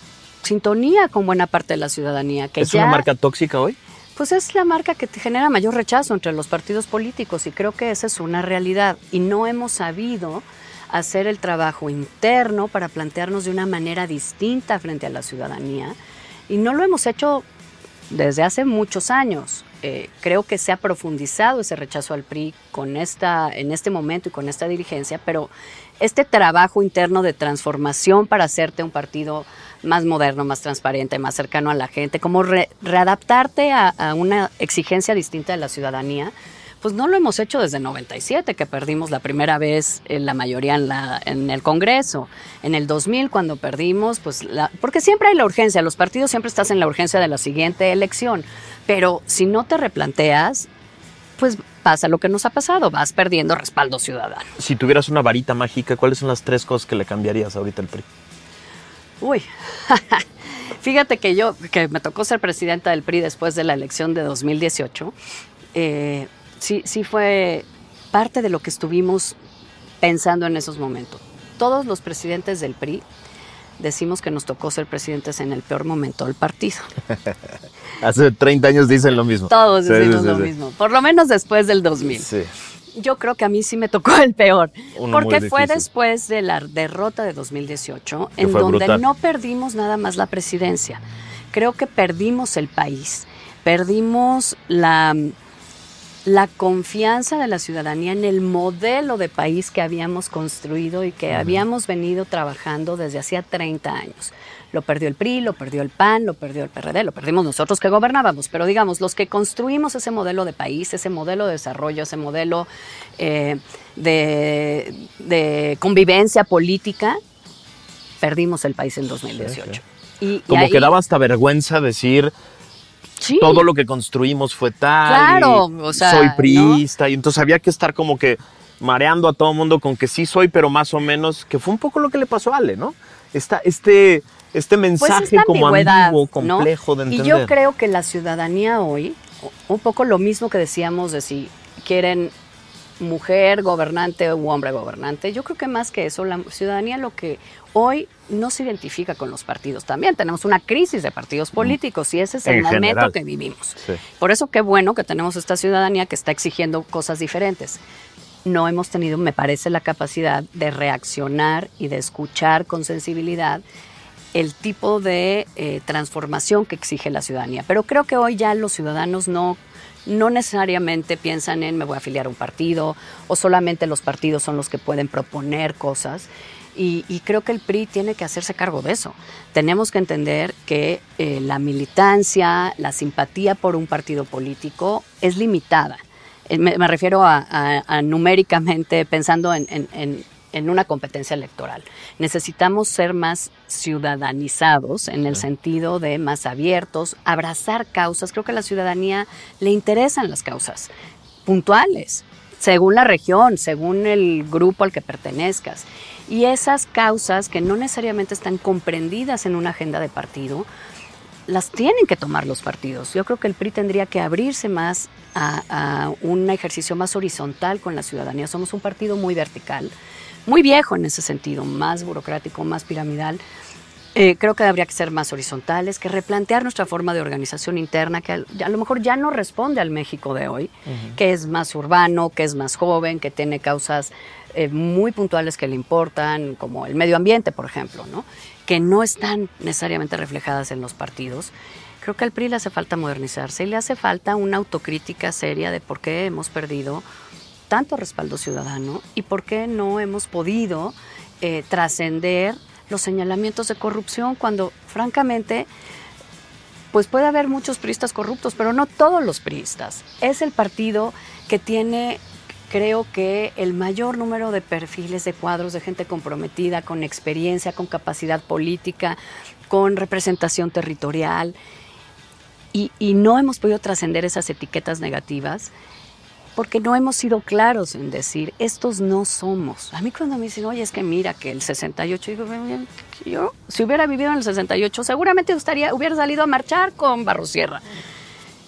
sintonía 0.43 1.07
con 1.09 1.25
buena 1.25 1.47
parte 1.47 1.73
de 1.73 1.77
la 1.77 1.89
ciudadanía. 1.89 2.47
Que 2.47 2.61
¿Es 2.61 2.71
ya, 2.71 2.83
una 2.83 2.91
marca 2.91 3.15
tóxica 3.15 3.59
hoy? 3.59 3.75
Pues 4.15 4.31
es 4.31 4.55
la 4.55 4.65
marca 4.65 4.95
que 4.95 5.07
te 5.07 5.19
genera 5.19 5.49
mayor 5.49 5.75
rechazo 5.75 6.13
entre 6.13 6.31
los 6.31 6.47
partidos 6.47 6.87
políticos 6.87 7.45
y 7.47 7.51
creo 7.51 7.71
que 7.71 7.91
esa 7.91 8.07
es 8.07 8.19
una 8.19 8.41
realidad. 8.41 8.97
Y 9.11 9.19
no 9.19 9.47
hemos 9.47 9.73
sabido 9.73 10.41
hacer 10.91 11.27
el 11.27 11.39
trabajo 11.39 11.89
interno 11.89 12.67
para 12.67 12.87
plantearnos 12.87 13.45
de 13.45 13.51
una 13.51 13.65
manera 13.65 14.07
distinta 14.07 14.79
frente 14.79 15.05
a 15.05 15.09
la 15.09 15.21
ciudadanía. 15.21 15.93
Y 16.49 16.57
no 16.57 16.73
lo 16.73 16.83
hemos 16.83 17.05
hecho 17.07 17.43
desde 18.09 18.43
hace 18.43 18.65
muchos 18.65 19.11
años. 19.11 19.63
Eh, 19.83 20.09
creo 20.21 20.41
que 20.41 20.57
se 20.57 20.71
ha 20.71 20.77
profundizado 20.77 21.61
ese 21.61 21.75
rechazo 21.75 22.15
al 22.15 22.23
PRI 22.23 22.53
con 22.71 22.97
esta, 22.97 23.49
en 23.53 23.71
este 23.71 23.91
momento 23.91 24.29
y 24.29 24.31
con 24.31 24.49
esta 24.49 24.67
dirigencia, 24.67 25.19
pero 25.23 25.49
este 25.99 26.25
trabajo 26.25 26.81
interno 26.81 27.21
de 27.21 27.33
transformación 27.33 28.25
para 28.25 28.45
hacerte 28.45 28.81
un 28.81 28.89
partido 28.89 29.45
más 29.83 30.03
moderno, 30.03 30.45
más 30.45 30.61
transparente, 30.61 31.19
más 31.19 31.35
cercano 31.35 31.69
a 31.69 31.75
la 31.75 31.87
gente, 31.87 32.19
como 32.19 32.41
re, 32.41 32.69
readaptarte 32.81 33.71
a, 33.71 33.89
a, 33.89 34.15
una 34.15 34.49
exigencia 34.57 35.13
distinta 35.13 35.53
de 35.53 35.59
la 35.59 35.69
ciudadanía, 35.69 36.31
pues 36.81 36.93
no 36.93 37.07
lo 37.07 37.17
hemos 37.17 37.39
hecho 37.39 37.59
desde 37.59 37.79
97, 37.79 38.55
que 38.55 38.65
perdimos 38.65 39.09
la 39.09 39.19
primera 39.19 39.57
vez 39.57 40.01
en 40.05 40.25
la 40.25 40.33
mayoría 40.33 40.75
en, 40.75 40.87
la, 40.87 41.21
en 41.25 41.49
el 41.49 41.63
Congreso. 41.63 42.27
En 42.63 42.75
el 42.75 42.87
2000, 42.87 43.29
cuando 43.29 43.55
perdimos, 43.55 44.19
pues 44.19 44.43
la, 44.43 44.71
porque 44.79 45.01
siempre 45.01 45.29
hay 45.29 45.35
la 45.35 45.45
urgencia, 45.45 45.81
los 45.81 45.95
partidos 45.95 46.29
siempre 46.29 46.49
estás 46.49 46.71
en 46.71 46.79
la 46.79 46.87
urgencia 46.87 47.19
de 47.19 47.27
la 47.27 47.37
siguiente 47.37 47.91
elección, 47.91 48.43
pero 48.85 49.21
si 49.25 49.45
no 49.45 49.63
te 49.63 49.77
replanteas, 49.77 50.67
pues 51.39 51.57
pasa 51.83 52.07
lo 52.07 52.17
que 52.17 52.29
nos 52.29 52.45
ha 52.45 52.49
pasado, 52.49 52.91
vas 52.91 53.13
perdiendo 53.13 53.55
respaldo 53.55 53.99
ciudadano. 53.99 54.43
Si 54.57 54.75
tuvieras 54.75 55.09
una 55.09 55.21
varita 55.21 55.53
mágica, 55.53 55.95
¿cuáles 55.95 56.19
son 56.19 56.27
las 56.27 56.43
tres 56.43 56.65
cosas 56.65 56.85
que 56.85 56.95
le 56.95 57.05
cambiarías 57.05 57.55
ahorita 57.55 57.81
al 57.81 57.87
PRI? 57.87 58.03
Uy, 59.21 59.41
fíjate 60.81 61.17
que 61.17 61.35
yo, 61.35 61.55
que 61.71 61.87
me 61.87 61.99
tocó 61.99 62.23
ser 62.23 62.39
presidenta 62.39 62.91
del 62.91 63.03
PRI 63.03 63.21
después 63.21 63.55
de 63.55 63.63
la 63.63 63.73
elección 63.73 64.13
de 64.13 64.21
2018, 64.21 65.13
eh, 65.73 66.27
sí, 66.59 66.81
sí 66.85 67.03
fue 67.03 67.65
parte 68.11 68.41
de 68.41 68.49
lo 68.49 68.59
que 68.59 68.69
estuvimos 68.69 69.35
pensando 69.99 70.45
en 70.45 70.57
esos 70.57 70.77
momentos. 70.77 71.21
Todos 71.57 71.85
los 71.85 72.01
presidentes 72.01 72.59
del 72.59 72.73
PRI 72.73 73.01
decimos 73.79 74.21
que 74.21 74.31
nos 74.31 74.45
tocó 74.45 74.71
ser 74.71 74.85
presidentes 74.85 75.39
en 75.39 75.51
el 75.53 75.61
peor 75.61 75.85
momento 75.85 76.25
del 76.25 76.35
partido. 76.35 76.77
Hace 78.01 78.31
30 78.31 78.67
años 78.67 78.87
dicen 78.87 79.15
lo 79.15 79.23
mismo. 79.23 79.47
Todos 79.47 79.85
sí, 79.85 79.93
decimos 79.93 80.21
sí, 80.21 80.27
lo 80.27 80.37
sí, 80.37 80.41
mismo, 80.43 80.71
por 80.77 80.91
lo 80.91 81.01
menos 81.01 81.27
después 81.27 81.67
del 81.67 81.83
2000. 81.83 82.21
Yo 82.99 83.17
creo 83.17 83.35
que 83.35 83.45
a 83.45 83.49
mí 83.49 83.61
sí 83.61 83.77
me 83.77 83.89
tocó 83.89 84.15
el 84.17 84.33
peor, 84.33 84.71
Uno 84.97 85.11
porque 85.11 85.41
fue 85.49 85.67
después 85.67 86.27
de 86.27 86.41
la 86.41 86.59
derrota 86.61 87.23
de 87.23 87.33
2018, 87.33 88.31
en 88.37 88.51
donde 88.51 88.77
brutal. 88.77 89.01
no 89.01 89.13
perdimos 89.13 89.75
nada 89.75 89.97
más 89.97 90.15
la 90.15 90.25
presidencia, 90.25 90.99
creo 91.51 91.73
que 91.73 91.85
perdimos 91.85 92.57
el 92.57 92.67
país, 92.67 93.27
perdimos 93.63 94.57
la, 94.67 95.13
la 96.27 96.47
confianza 96.47 97.37
de 97.37 97.47
la 97.47 97.57
ciudadanía 97.57 98.11
en 98.11 98.25
el 98.25 98.41
modelo 98.41 99.15
de 99.15 99.29
país 99.29 99.71
que 99.71 99.81
habíamos 99.81 100.27
construido 100.27 101.05
y 101.05 101.13
que 101.13 101.29
uh 101.29 101.31
-huh. 101.31 101.39
habíamos 101.39 101.87
venido 101.87 102.25
trabajando 102.25 102.97
desde 102.97 103.17
hacía 103.17 103.43
30 103.43 103.89
años. 103.93 104.33
Lo 104.73 104.81
perdió 104.81 105.07
el 105.07 105.15
PRI, 105.15 105.39
lo 105.39 105.53
perdió 105.53 105.81
el 105.81 105.89
PAN, 105.89 106.25
lo 106.25 106.33
perdió 106.33 106.65
el 106.65 106.69
PRD, 106.69 107.05
lo 107.05 107.13
perdimos 107.13 107.45
nosotros 107.45 107.79
que 107.79 107.87
gobernábamos, 107.87 108.49
pero 108.49 108.65
digamos, 108.65 108.99
los 108.99 109.15
que 109.15 109.27
construimos 109.27 109.95
ese 109.95 110.11
modelo 110.11 110.43
de 110.43 110.51
país, 110.51 110.93
ese 110.93 111.09
modelo 111.09 111.45
de 111.45 111.53
desarrollo, 111.53 112.03
ese 112.03 112.17
modelo 112.17 112.67
eh, 113.17 113.57
de, 113.95 115.07
de, 115.19 115.77
convivencia 115.79 116.43
política, 116.43 117.17
perdimos 118.19 118.65
el 118.65 118.73
país 118.73 118.97
en 118.97 119.07
2018. 119.07 119.63
Sí, 119.63 119.79
sí. 120.19 120.25
Y, 120.25 120.39
Como 120.39 120.59
y 120.59 120.65
ahí, 120.65 120.71
que 120.71 120.81
daba 120.81 120.97
hasta 120.97 121.17
vergüenza 121.17 121.79
decir, 121.79 122.33
Sí. 123.19 123.39
todo 123.41 123.63
lo 123.63 123.73
que 123.73 123.85
construimos 123.85 124.53
fue 124.53 124.71
tal. 124.71 125.39
Claro, 125.39 125.65
o 125.65 125.93
sea, 125.93 126.11
soy 126.11 126.29
priista. 126.37 127.05
¿no? 127.05 127.09
Y 127.09 127.13
entonces 127.15 127.41
había 127.41 127.59
que 127.59 127.69
estar 127.69 127.93
como 127.93 128.17
que 128.17 128.37
mareando 128.79 129.27
a 129.27 129.33
todo 129.33 129.51
el 129.51 129.57
mundo 129.57 129.79
con 129.79 129.97
que 129.97 130.07
sí 130.07 130.25
soy, 130.25 130.47
pero 130.47 130.69
más 130.69 130.93
o 130.93 130.99
menos, 130.99 131.45
que 131.45 131.59
fue 131.59 131.73
un 131.73 131.79
poco 131.79 131.99
lo 131.99 132.09
que 132.09 132.17
le 132.17 132.25
pasó 132.25 132.53
a 132.53 132.57
Ale, 132.57 132.77
¿no? 132.77 132.93
Esta, 133.33 133.57
este, 133.63 134.23
este 134.53 134.77
mensaje 134.77 135.27
pues 135.31 135.45
como 135.45 135.67
ambiguo, 135.67 136.27
complejo 136.27 136.91
¿no? 136.91 136.95
de 136.95 137.03
entender. 137.03 137.25
Y 137.25 137.29
yo 137.29 137.45
creo 137.45 137.75
que 137.75 137.87
la 137.87 138.03
ciudadanía 138.03 138.81
hoy, 138.81 139.15
un 139.67 139.79
poco 139.79 140.05
lo 140.05 140.17
mismo 140.17 140.49
que 140.49 140.57
decíamos 140.57 141.11
de 141.11 141.21
si 141.21 141.49
quieren 141.85 142.31
mujer 142.99 143.61
gobernante 143.61 144.33
u 144.33 144.49
hombre 144.49 144.71
gobernante, 144.71 145.33
yo 145.33 145.43
creo 145.43 145.57
que 145.57 145.67
más 145.67 145.91
que 145.91 146.05
eso, 146.05 146.25
la 146.25 146.41
ciudadanía 146.49 146.97
lo 146.97 147.13
que 147.13 147.39
hoy 147.73 148.07
no 148.29 148.49
se 148.49 148.63
identifica 148.63 149.15
con 149.15 149.29
los 149.29 149.43
partidos. 149.43 149.85
También 149.85 150.15
tenemos 150.15 150.45
una 150.45 150.59
crisis 150.59 151.03
de 151.03 151.11
partidos 151.11 151.51
políticos 151.51 152.13
y 152.13 152.19
ese 152.19 152.37
es 152.37 152.47
el 152.47 152.55
en 152.55 152.63
momento 152.63 152.87
general. 152.87 153.11
que 153.11 153.23
vivimos. 153.23 153.75
Sí. 153.85 153.93
Por 154.19 154.31
eso 154.31 154.47
qué 154.47 154.61
bueno 154.61 154.95
que 154.95 155.03
tenemos 155.03 155.35
esta 155.35 155.57
ciudadanía 155.57 156.05
que 156.05 156.15
está 156.15 156.31
exigiendo 156.31 156.83
cosas 156.83 157.19
diferentes. 157.19 157.79
No 158.45 158.67
hemos 158.67 158.89
tenido, 158.89 159.17
me 159.17 159.33
parece, 159.33 159.69
la 159.69 159.81
capacidad 159.81 160.43
de 160.53 160.71
reaccionar 160.71 161.69
y 161.77 161.89
de 161.89 161.97
escuchar 161.97 162.65
con 162.65 162.83
sensibilidad 162.83 163.61
el 164.33 164.53
tipo 164.53 164.99
de 164.99 165.47
eh, 165.55 165.81
transformación 165.85 166.65
que 166.65 166.75
exige 166.75 167.09
la 167.09 167.21
ciudadanía. 167.21 167.63
Pero 167.67 167.83
creo 167.83 168.03
que 168.03 168.17
hoy 168.17 168.35
ya 168.35 168.53
los 168.53 168.71
ciudadanos 168.73 169.27
no, 169.27 169.57
no 170.05 170.29
necesariamente 170.29 171.17
piensan 171.17 171.63
en 171.63 171.77
me 171.77 171.85
voy 171.85 171.95
a 171.95 171.97
afiliar 171.97 172.25
a 172.25 172.29
un 172.29 172.35
partido 172.35 172.95
o 173.27 173.35
solamente 173.35 173.87
los 173.87 174.01
partidos 174.01 174.43
son 174.43 174.57
los 174.57 174.69
que 174.69 174.77
pueden 174.77 175.07
proponer 175.07 175.75
cosas. 175.75 176.29
Y, 176.79 177.21
creo 177.25 177.41
que 177.41 177.51
el 177.51 177.59
PRI 177.59 177.87
tiene 177.87 178.13
que 178.13 178.23
hacerse 178.23 178.53
cargo 178.53 178.83
de 178.83 178.91
eso. 178.91 179.15
Tenemos 179.51 179.89
que 179.89 179.97
entender 179.97 180.53
que 180.67 181.01
eh, 181.17 181.39
la 181.41 181.57
militancia, 181.57 182.75
la 182.77 182.91
simpatía 182.91 183.55
por 183.55 183.75
un 183.75 183.87
partido 183.87 184.25
político 184.25 185.03
es 185.21 185.37
limitada. 185.37 185.97
Eh, 186.49 186.59
me, 186.59 186.87
refiero 186.87 187.23
a, 187.23 188.01
numéricamente 188.03 189.05
pensando 189.05 189.55
en, 189.55 189.67
en, 189.69 190.23
una 190.69 190.85
competencia 190.85 191.33
electoral. 191.33 191.83
Necesitamos 192.19 192.87
ser 192.87 193.13
más 193.13 193.51
ciudadanizados 193.67 195.07
en 195.07 195.25
el 195.25 195.35
sentido 195.35 195.99
de 195.99 196.17
más 196.17 196.45
abiertos, 196.45 197.15
abrazar 197.23 197.85
causas. 197.85 198.31
Creo 198.31 198.43
que 198.43 198.51
a 198.51 198.55
la 198.55 198.61
ciudadanía 198.61 199.27
le 199.59 199.71
interesan 199.71 200.29
las 200.29 200.43
causas 200.43 200.89
puntuales, 201.45 202.23
según 202.59 202.95
la 202.95 203.03
región, 203.03 203.57
según 203.57 204.05
el 204.05 204.45
grupo 204.49 204.83
al 204.83 204.91
que 204.91 205.01
pertenezcas. 205.01 205.85
Y 206.29 206.45
esas 206.45 206.85
causas 206.87 207.47
que 207.47 207.61
no 207.61 207.77
necesariamente 207.77 208.33
están 208.33 208.57
comprendidas 208.57 209.45
en 209.45 209.55
una 209.55 209.69
agenda 209.69 209.99
de 209.99 210.09
partido, 210.09 210.65
las 211.47 211.71
tienen 211.71 212.05
que 212.05 212.17
tomar 212.17 212.45
los 212.45 212.61
partidos. 212.61 213.13
Yo 213.13 213.23
creo 213.23 213.37
que 213.37 213.47
el 213.47 213.53
PRI 213.53 213.71
tendría 213.71 214.05
que 214.05 214.19
abrirse 214.19 214.67
más 214.69 215.09
a, 215.33 216.11
un 216.21 216.49
ejercicio 216.49 216.95
más 216.95 217.15
horizontal 217.15 217.79
con 217.79 217.95
la 217.95 218.03
ciudadanía. 218.03 218.47
Somos 218.47 218.73
un 218.73 218.79
partido 218.79 219.15
muy 219.15 219.33
vertical, 219.33 219.89
muy 220.47 220.63
viejo 220.63 220.95
en 220.95 221.05
ese 221.05 221.21
sentido, 221.21 221.63
más 221.63 222.03
burocrático, 222.03 222.63
más 222.63 222.83
piramidal. 222.83 223.39
Eh, 224.15 224.35
creo 224.35 224.55
que 224.55 224.63
habría 224.63 224.87
que 224.87 224.93
ser 224.93 225.11
más 225.11 225.31
horizontales, 225.31 225.99
que 225.99 226.09
replantear 226.09 226.63
nuestra 226.63 226.87
forma 226.87 227.13
de 227.13 227.21
organización 227.21 227.77
interna, 227.77 228.21
que 228.21 228.31
a, 228.31 228.69
lo 228.69 228.77
mejor 228.79 228.99
ya 228.99 229.15
no 229.15 229.29
responde 229.29 229.79
al 229.79 229.91
México 229.91 230.33
de 230.33 230.47
hoy, 230.47 230.71
que 231.15 231.33
es 231.33 231.45
más 231.45 231.75
urbano, 231.75 232.31
que 232.31 232.43
es 232.43 232.55
más 232.55 232.77
joven, 232.77 233.19
que 233.19 233.29
tiene 233.29 233.59
causas 233.59 234.11
eh, 234.55 234.69
muy 234.69 235.11
puntuales 235.11 235.55
que 235.55 235.67
le 235.67 235.75
importan, 235.75 236.55
como 236.55 236.87
el 236.87 236.95
medio 236.95 237.15
ambiente, 237.15 237.51
por 237.51 237.65
ejemplo, 237.65 238.07
¿no? 238.11 238.25
que 238.65 238.79
no 238.79 239.03
están 239.03 239.49
necesariamente 239.59 240.17
reflejadas 240.17 240.71
en 240.71 240.81
los 240.81 240.95
partidos. 240.95 241.51
Creo 242.01 242.15
que 242.15 242.23
al 242.23 242.31
PRI 242.31 242.49
le 242.49 242.55
hace 242.55 242.69
falta 242.69 242.95
modernizarse 242.97 243.65
y 243.65 243.67
le 243.67 243.75
hace 243.75 243.95
falta 243.95 244.35
una 244.35 244.57
autocrítica 244.57 245.31
seria 245.31 245.69
de 245.69 245.79
por 245.79 245.99
qué 245.99 246.25
hemos 246.25 246.49
perdido 246.49 247.03
tanto 247.67 247.97
respaldo 247.97 248.37
ciudadano 248.37 249.01
y 249.15 249.23
por 249.23 249.43
qué 249.43 249.67
no 249.67 249.99
hemos 249.99 250.27
podido 250.27 250.93
eh, 251.41 251.63
trascender 251.69 252.55
los 252.89 253.01
señalamientos 253.01 253.67
de 253.67 253.75
corrupción 253.75 254.35
cuando 254.35 254.71
francamente 254.87 255.67
pues 256.91 257.07
puede 257.07 257.25
haber 257.25 257.47
muchos 257.47 257.77
priistas 257.77 258.13
corruptos, 258.13 258.55
pero 258.55 258.73
no 258.73 258.85
todos 258.85 259.23
los 259.23 259.39
priistas. 259.39 260.03
Es 260.21 260.41
el 260.41 260.51
partido 260.51 261.13
que 261.47 261.59
tiene 261.59 262.19
creo 262.71 263.05
que 263.13 263.53
el 263.55 263.73
mayor 263.73 264.17
número 264.17 264.51
de 264.51 264.61
perfiles 264.61 265.23
de 265.23 265.33
cuadros 265.33 265.73
de 265.73 265.79
gente 265.79 266.05
comprometida, 266.05 266.81
con 266.81 267.03
experiencia, 267.03 267.71
con 267.71 267.85
capacidad 267.85 268.41
política, 268.41 269.17
con 269.67 269.95
representación 269.95 270.71
territorial, 270.71 271.55
y, 272.73 273.13
no 273.15 273.39
hemos 273.39 273.57
podido 273.57 273.79
trascender 273.79 274.23
esas 274.23 274.49
etiquetas 274.51 274.99
negativas 274.99 275.71
porque 276.57 276.79
no 276.79 276.95
hemos 276.95 277.15
sido 277.15 277.41
claros 277.41 277.93
en 277.93 278.09
decir, 278.09 278.51
estos 278.57 278.99
no 278.99 279.25
somos. 279.25 279.93
A 279.93 280.01
mí 280.01 280.09
cuando 280.09 280.39
me 280.39 280.45
dicen, 280.45 280.65
oye, 280.65 280.81
es 280.81 280.91
que 280.91 281.03
mira 281.03 281.35
que 281.35 281.51
el 281.51 281.61
68, 281.61 282.31
digo, 282.31 282.45
yo 283.23 283.53
si 283.67 283.83
hubiera 283.83 284.07
vivido 284.07 284.31
en 284.31 284.37
el 284.37 284.43
68, 284.43 285.03
seguramente 285.03 285.53
estaría, 285.53 285.93
hubiera 285.93 286.15
salido 286.15 286.41
a 286.41 286.47
marchar 286.47 286.93
con 286.93 287.25
Barrosierra. 287.25 287.83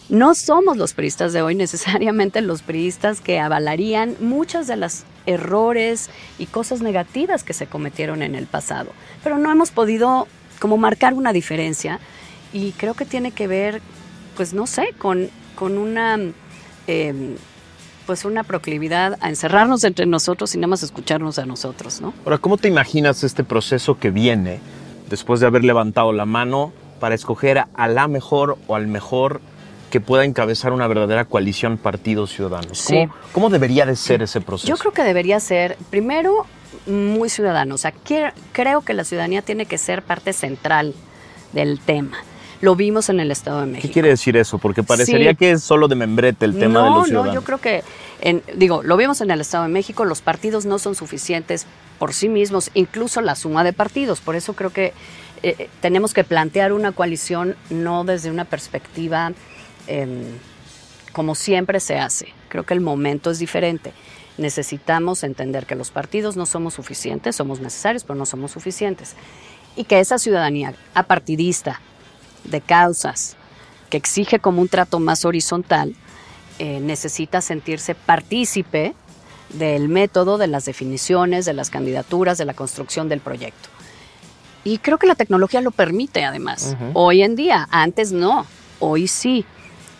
No 0.07 0.35
somos 0.35 0.77
los 0.77 0.93
priistas 0.93 1.33
de 1.33 1.41
hoy 1.41 1.55
necesariamente 1.55 2.41
los 2.41 2.61
priistas 2.61 3.21
que 3.21 3.39
avalarían 3.39 4.15
muchos 4.19 4.67
de 4.67 4.77
los 4.77 5.01
errores 5.25 6.11
y 6.37 6.45
cosas 6.45 6.81
negativas 6.81 7.43
que 7.43 7.55
se 7.55 7.65
cometieron 7.65 8.21
en 8.21 8.35
el 8.35 8.45
pasado, 8.45 8.91
pero 9.23 9.39
no 9.39 9.51
hemos 9.51 9.71
podido 9.71 10.27
como 10.59 10.77
marcar 10.77 11.15
una 11.15 11.33
diferencia 11.33 11.99
y 12.53 12.71
creo 12.73 12.93
que 12.93 13.05
tiene 13.05 13.31
que 13.31 13.47
ver, 13.47 13.81
pues 14.37 14.53
no 14.53 14.67
sé, 14.67 14.93
con, 14.99 15.31
con 15.55 15.79
una... 15.79 16.19
Em, 16.85 17.35
pues 18.09 18.25
una 18.25 18.43
proclividad 18.43 19.19
a 19.21 19.29
encerrarnos 19.29 19.83
entre 19.83 20.07
nosotros 20.07 20.55
y 20.55 20.57
nada 20.57 20.69
más 20.69 20.81
escucharnos 20.81 21.37
a 21.37 21.45
nosotros, 21.45 22.01
¿no? 22.01 22.11
Ahora, 22.25 22.39
¿cómo 22.39 22.57
te 22.57 22.67
imaginas 22.67 23.23
este 23.23 23.43
proceso 23.43 23.99
que 23.99 24.09
viene 24.09 24.61
después 25.11 25.39
de 25.39 25.45
haber 25.45 25.63
levantado 25.63 26.11
la 26.11 26.25
mano 26.25 26.73
para 26.99 27.13
escoger 27.13 27.65
a 27.71 27.87
la 27.87 28.07
mejor 28.07 28.57
o 28.65 28.73
al 28.73 28.87
mejor 28.87 29.41
que 29.91 30.01
pueda 30.01 30.25
encabezar 30.25 30.73
una 30.73 30.87
verdadera 30.87 31.25
coalición 31.25 31.77
partidos 31.77 32.31
ciudadanos. 32.31 32.83
¿Cómo, 32.87 33.13
¿Cómo, 33.31 33.49
debería 33.51 33.85
de 33.85 33.95
ser 33.95 34.23
ese 34.23 34.41
proceso? 34.41 34.67
Yo 34.67 34.77
creo 34.77 34.91
que 34.91 35.03
debería 35.03 35.39
ser, 35.39 35.77
primero, 35.91 36.47
muy 36.87 37.29
ciudadano. 37.29 37.75
O 37.75 37.77
sea, 37.77 37.93
creo 38.53 38.81
que 38.81 38.95
la 38.95 39.03
ciudadanía 39.03 39.43
tiene 39.43 39.67
que 39.67 39.77
ser 39.77 40.01
parte 40.01 40.33
central 40.33 40.95
del 41.53 41.79
tema. 41.79 42.17
Lo 42.61 42.75
vimos 42.75 43.09
en 43.09 43.19
el 43.19 43.31
Estado 43.31 43.61
de 43.61 43.67
México. 43.67 43.87
¿Qué 43.87 43.93
quiere 43.93 44.09
decir 44.09 44.35
eso? 44.35 44.57
Porque 44.57 44.83
parecería 44.83 45.33
que 45.33 45.51
es 45.51 45.63
solo 45.63 45.87
de 45.87 45.95
membrete 45.95 46.45
el 46.45 46.57
tema 46.57 46.83
de 46.83 46.89
los 46.89 47.07
ciudadanos. 47.07 47.33
No, 47.33 47.33
yo 47.33 47.43
creo 47.43 47.59
que, 47.59 47.83
digo, 48.55 48.83
lo 48.83 48.97
vimos 48.97 49.21
en 49.21 49.31
el 49.31 49.39
Estado 49.41 49.63
de 49.63 49.69
México, 49.69 50.03
los 50.03 50.21
partidos 50.21 50.65
no 50.65 50.77
son 50.77 50.95
suficientes 50.95 51.65
por 51.99 52.13
sí 52.13 52.27
mismos, 52.27 52.69
incluso 52.73 53.21
la 53.21 53.35
suma 53.35 53.63
de 53.63 53.71
partidos. 53.71 54.19
Por 54.19 54.35
eso 54.35 54.53
creo 54.53 54.71
que 54.71 54.87
eh, 55.41 55.55
eh, 55.57 55.69
tenemos 55.79 56.13
que 56.13 56.23
plantear 56.23 56.73
una 56.73 56.91
coalición 56.91 57.55
no 57.69 58.03
desde 58.03 58.29
una 58.29 58.43
perspectiva 58.45 59.31
Em, 59.89 60.37
como 61.13 61.33
siempre 61.33 61.79
se 61.79 61.97
hace. 61.97 62.27
Creo 62.47 62.63
que 62.63 62.75
el 62.75 62.79
momento 62.79 63.31
es 63.31 63.39
diferente. 63.39 63.91
Necesitamos 64.37 65.23
entender 65.23 65.65
que 65.65 65.73
los 65.73 65.89
partidos 65.89 66.37
no 66.37 66.45
somos 66.45 66.75
suficientes, 66.75 67.35
somos 67.35 67.59
necesarios, 67.59 68.03
pero 68.03 68.13
no 68.13 68.27
somos 68.27 68.51
suficientes. 68.51 69.15
Y 69.75 69.85
que 69.85 69.99
esa 69.99 70.19
ciudadanía 70.19 70.75
apartidista, 70.93 71.81
de 72.43 72.61
causas, 72.61 73.35
que 73.89 73.97
exige 73.97 74.39
como 74.39 74.61
un 74.61 74.67
trato 74.67 74.99
más 74.99 75.25
horizontal, 75.25 75.95
eh, 76.59 76.79
necesita 76.79 77.41
sentirse 77.41 77.95
partícipe 77.95 78.93
del 79.49 79.89
método, 79.89 80.37
de 80.37 80.47
las 80.47 80.65
definiciones, 80.65 81.45
de 81.45 81.53
las 81.53 81.69
candidaturas, 81.69 82.37
de 82.37 82.45
la 82.45 82.53
construcción 82.53 83.09
del 83.09 83.19
proyecto. 83.19 83.69
Y 84.63 84.77
creo 84.79 84.97
que 84.97 85.07
la 85.07 85.15
tecnología 85.15 85.61
lo 85.61 85.71
permite 85.71 86.25
además. 86.25 86.75
Hoy 86.93 87.23
en 87.23 87.35
día, 87.35 87.67
antes 87.71 88.11
no, 88.11 88.45
hoy 88.79 89.07
sí 89.07 89.45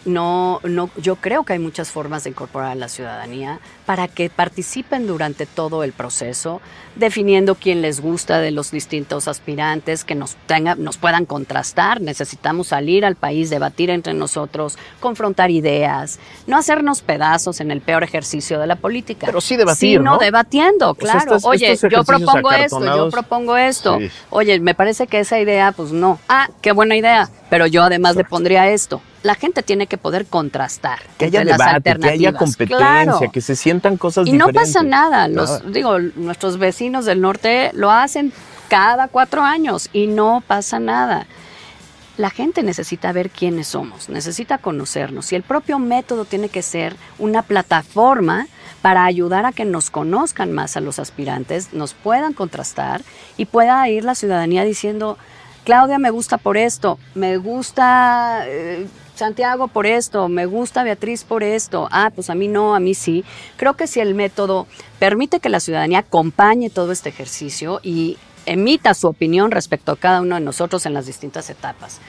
no, 0.10 0.60
no, 0.64 0.90
yo 0.98 1.16
creo 1.16 1.44
que 1.44 1.54
hay 1.54 1.60
muchas 1.60 1.90
formas 1.90 2.24
de 2.24 2.32
incorporar 2.32 2.72
a 2.72 2.76
la 2.76 2.90
ciudadanía 2.90 3.60
para 3.86 4.08
que 4.08 4.30
participen 4.30 5.08
durante 5.08 5.46
todo 5.46 5.84
el 5.84 5.94
proceso, 5.94 6.62
definiendo 6.96 7.56
quién 7.56 7.82
les 7.82 8.02
gusta 8.02 8.40
de 8.40 8.52
los 8.52 8.72
distintos 8.72 9.28
aspirantes, 9.28 10.04
que 10.04 10.16
nos, 10.16 10.36
tenga, 10.48 10.76
nos 10.76 10.98
puedan 10.98 11.26
contrastar. 11.26 12.02
Necesitamos 12.02 12.68
salir 12.68 13.06
al 13.06 13.16
país, 13.16 13.50
debatir 13.50 13.90
entre 13.90 14.14
nosotros, 14.14 14.78
confrontar 15.00 15.52
ideas, 15.52 16.20
no 16.46 16.58
hacernos 16.58 17.02
pedazos 17.02 17.62
en 17.62 17.72
el 17.72 17.82
peor 17.82 18.04
ejercicio 18.04 18.60
de 18.60 18.68
la 18.68 18.76
política. 18.76 19.26
Pero 19.28 19.42
sí 19.42 19.56
debatir, 19.56 20.00
sino 20.00 20.18
debatiendo, 20.18 20.96
claro. 20.96 21.38
Oye, 21.44 21.78
yo 21.90 22.04
propongo 22.04 22.52
esto, 22.52 22.84
yo 22.84 23.10
propongo 23.10 23.58
esto. 23.58 24.00
Oye, 24.30 24.60
me 24.60 24.74
parece 24.74 25.08
que 25.08 25.20
esa 25.20 25.40
idea, 25.40 25.72
pues 25.72 25.92
no. 25.92 26.20
Ah, 26.28 26.50
qué 26.62 26.72
buena 26.72 26.96
idea, 26.96 27.30
pero 27.50 27.68
yo 27.68 27.84
además 27.84 28.16
le 28.16 28.24
pondría 28.24 28.70
esto 28.70 29.02
la 29.24 29.36
gente 29.36 29.64
tiene 29.64 29.88
que 29.88 29.98
poder 29.98 30.26
contrastar 30.26 31.00
que 31.18 31.26
haya 31.26 31.44
debate, 31.44 31.98
que 32.00 32.10
haya 32.10 32.34
competencia, 32.34 33.28
que 33.32 33.42
se 33.42 33.56
sientan 33.56 33.98
cosas 33.98 34.28
y 34.28 34.32
diferentes. 34.32 34.56
Y 34.56 34.58
no 34.58 34.66
pasa 34.66 34.84
nada. 34.84 35.28
Los, 35.28 35.72
digo, 35.72 36.00
nuestros 36.00 36.58
vecinos 36.58 37.06
del 37.06 37.22
norte 37.22 37.72
lo 37.74 37.92
hacen 37.92 38.32
cada 38.70 39.08
cuatro 39.08 39.44
años 39.44 39.90
y 39.94 40.08
no 40.08 40.42
pasa 40.46 40.80
nada. 40.80 41.28
La 42.18 42.30
gente 42.30 42.64
necesita 42.64 43.12
ver 43.14 43.30
quiénes 43.30 43.68
somos, 43.68 44.10
necesita 44.10 44.58
conocernos 44.58 45.32
y 45.32 45.36
el 45.36 45.44
propio 45.44 45.80
método 45.80 46.26
tiene 46.26 46.50
que 46.50 46.62
ser 46.62 46.96
una 47.18 47.44
plataforma 47.44 48.48
para 48.82 49.06
ayudar 49.06 49.46
a 49.46 49.54
que 49.54 49.66
nos 49.66 49.90
conozcan 49.90 50.52
más 50.52 50.78
a 50.78 50.82
los 50.82 51.00
aspirantes, 51.00 51.74
nos 51.74 51.94
puedan 51.94 52.34
contrastar 52.34 53.02
y 53.38 53.46
pueda 53.46 53.88
ir 53.90 54.04
la 54.04 54.16
ciudadanía 54.16 54.64
diciendo, 54.64 55.18
Claudia 55.70 56.00
me 56.00 56.10
gusta 56.10 56.40
por 56.40 56.58
esto, 56.58 56.98
me 57.14 57.38
gusta 57.38 58.42
eh, 58.48 58.88
Santiago 59.14 59.68
por 59.68 59.86
esto, 59.86 60.28
me 60.28 60.48
gusta 60.48 60.82
Beatriz 60.82 61.24
por 61.24 61.44
esto, 61.44 61.88
ah, 61.92 62.10
pues 62.10 62.32
a 62.32 62.34
mí 62.34 62.48
no, 62.48 62.74
a 62.74 62.80
mí 62.80 62.96
sí. 62.96 63.24
Creo 63.56 63.76
que 63.76 63.86
si 63.86 64.00
el 64.00 64.16
método 64.16 64.66
permite 64.98 65.40
que 65.40 65.48
la 65.48 65.60
ciudadanía 65.60 66.00
acompañe 66.00 66.72
todo 66.72 66.92
este 66.92 67.10
ejercicio 67.10 67.82
y 67.84 68.18
emita 68.48 68.96
su 68.96 69.10
opinión 69.10 69.52
respecto 69.52 69.92
a 69.92 69.96
cada 69.96 70.22
uno 70.22 70.34
de 70.34 70.42
nosotros 70.42 70.88
en 70.88 70.96
las 70.96 71.06
distintas 71.06 71.52
etapas. 71.52 72.00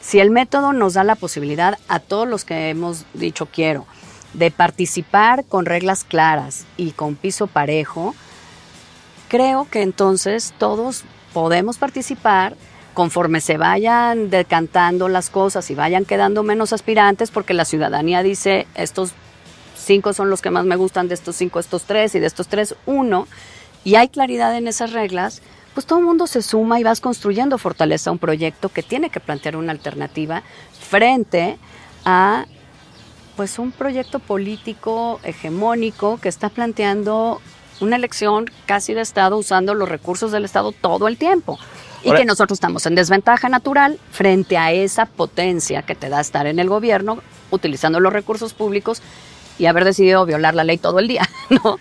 Si 0.00 0.18
el 0.18 0.30
método 0.30 0.72
nos 0.72 0.94
da 0.94 1.04
la 1.04 1.14
posibilidad 1.14 1.78
a 1.88 1.98
todos 2.00 2.26
los 2.26 2.46
que 2.46 2.70
hemos 2.70 3.04
dicho 3.12 3.44
quiero 3.52 3.84
de 4.32 4.50
participar 4.50 5.44
con 5.44 5.66
reglas 5.66 6.04
claras 6.04 6.64
y 6.78 6.92
con 6.92 7.16
piso 7.16 7.48
parejo, 7.48 8.14
creo 9.28 9.68
que 9.70 9.82
entonces 9.82 10.54
todos 10.56 11.04
podemos 11.34 11.76
participar 11.76 12.56
conforme 13.00 13.40
se 13.40 13.56
vayan 13.56 14.28
decantando 14.28 15.08
las 15.08 15.30
cosas 15.30 15.70
y 15.70 15.74
vayan 15.74 16.04
quedando 16.04 16.42
menos 16.42 16.74
aspirantes, 16.74 17.30
porque 17.30 17.54
la 17.54 17.64
ciudadanía 17.64 18.22
dice, 18.22 18.66
estos 18.74 19.12
cinco 19.74 20.12
son 20.12 20.28
los 20.28 20.42
que 20.42 20.50
más 20.50 20.66
me 20.66 20.76
gustan, 20.76 21.08
de 21.08 21.14
estos 21.14 21.34
cinco, 21.36 21.60
estos 21.60 21.84
tres, 21.84 22.14
y 22.14 22.18
de 22.18 22.26
estos 22.26 22.48
tres, 22.48 22.74
uno, 22.84 23.26
y 23.84 23.94
hay 23.94 24.08
claridad 24.08 24.54
en 24.54 24.68
esas 24.68 24.92
reglas, 24.92 25.40
pues 25.72 25.86
todo 25.86 26.00
el 26.00 26.04
mundo 26.04 26.26
se 26.26 26.42
suma 26.42 26.78
y 26.78 26.82
vas 26.82 27.00
construyendo 27.00 27.56
fortaleza 27.56 28.10
a 28.10 28.12
un 28.12 28.18
proyecto 28.18 28.68
que 28.68 28.82
tiene 28.82 29.08
que 29.08 29.18
plantear 29.18 29.56
una 29.56 29.72
alternativa 29.72 30.42
frente 30.78 31.56
a 32.04 32.44
pues 33.34 33.58
un 33.58 33.72
proyecto 33.72 34.18
político 34.18 35.20
hegemónico 35.22 36.18
que 36.20 36.28
está 36.28 36.50
planteando 36.50 37.40
una 37.80 37.96
elección 37.96 38.44
casi 38.66 38.92
de 38.92 39.00
Estado 39.00 39.38
usando 39.38 39.72
los 39.72 39.88
recursos 39.88 40.32
del 40.32 40.44
Estado 40.44 40.72
todo 40.72 41.08
el 41.08 41.16
tiempo. 41.16 41.58
Y 42.02 42.08
Ahora- 42.08 42.20
que 42.20 42.24
nosotros 42.26 42.56
estamos 42.56 42.86
en 42.86 42.94
desventaja 42.94 43.48
natural 43.48 43.98
frente 44.10 44.56
a 44.56 44.72
esa 44.72 45.06
potencia 45.06 45.82
que 45.82 45.94
te 45.94 46.08
da 46.08 46.20
estar 46.20 46.46
en 46.46 46.58
el 46.58 46.68
gobierno, 46.68 47.18
utilizando 47.50 48.00
los 48.00 48.12
recursos 48.12 48.54
públicos 48.54 49.02
y 49.58 49.66
haber 49.66 49.84
decidido 49.84 50.24
violar 50.24 50.54
la 50.54 50.64
ley 50.64 50.78
todo 50.78 50.98
el 50.98 51.08
día, 51.08 51.28
¿no? 51.50 51.78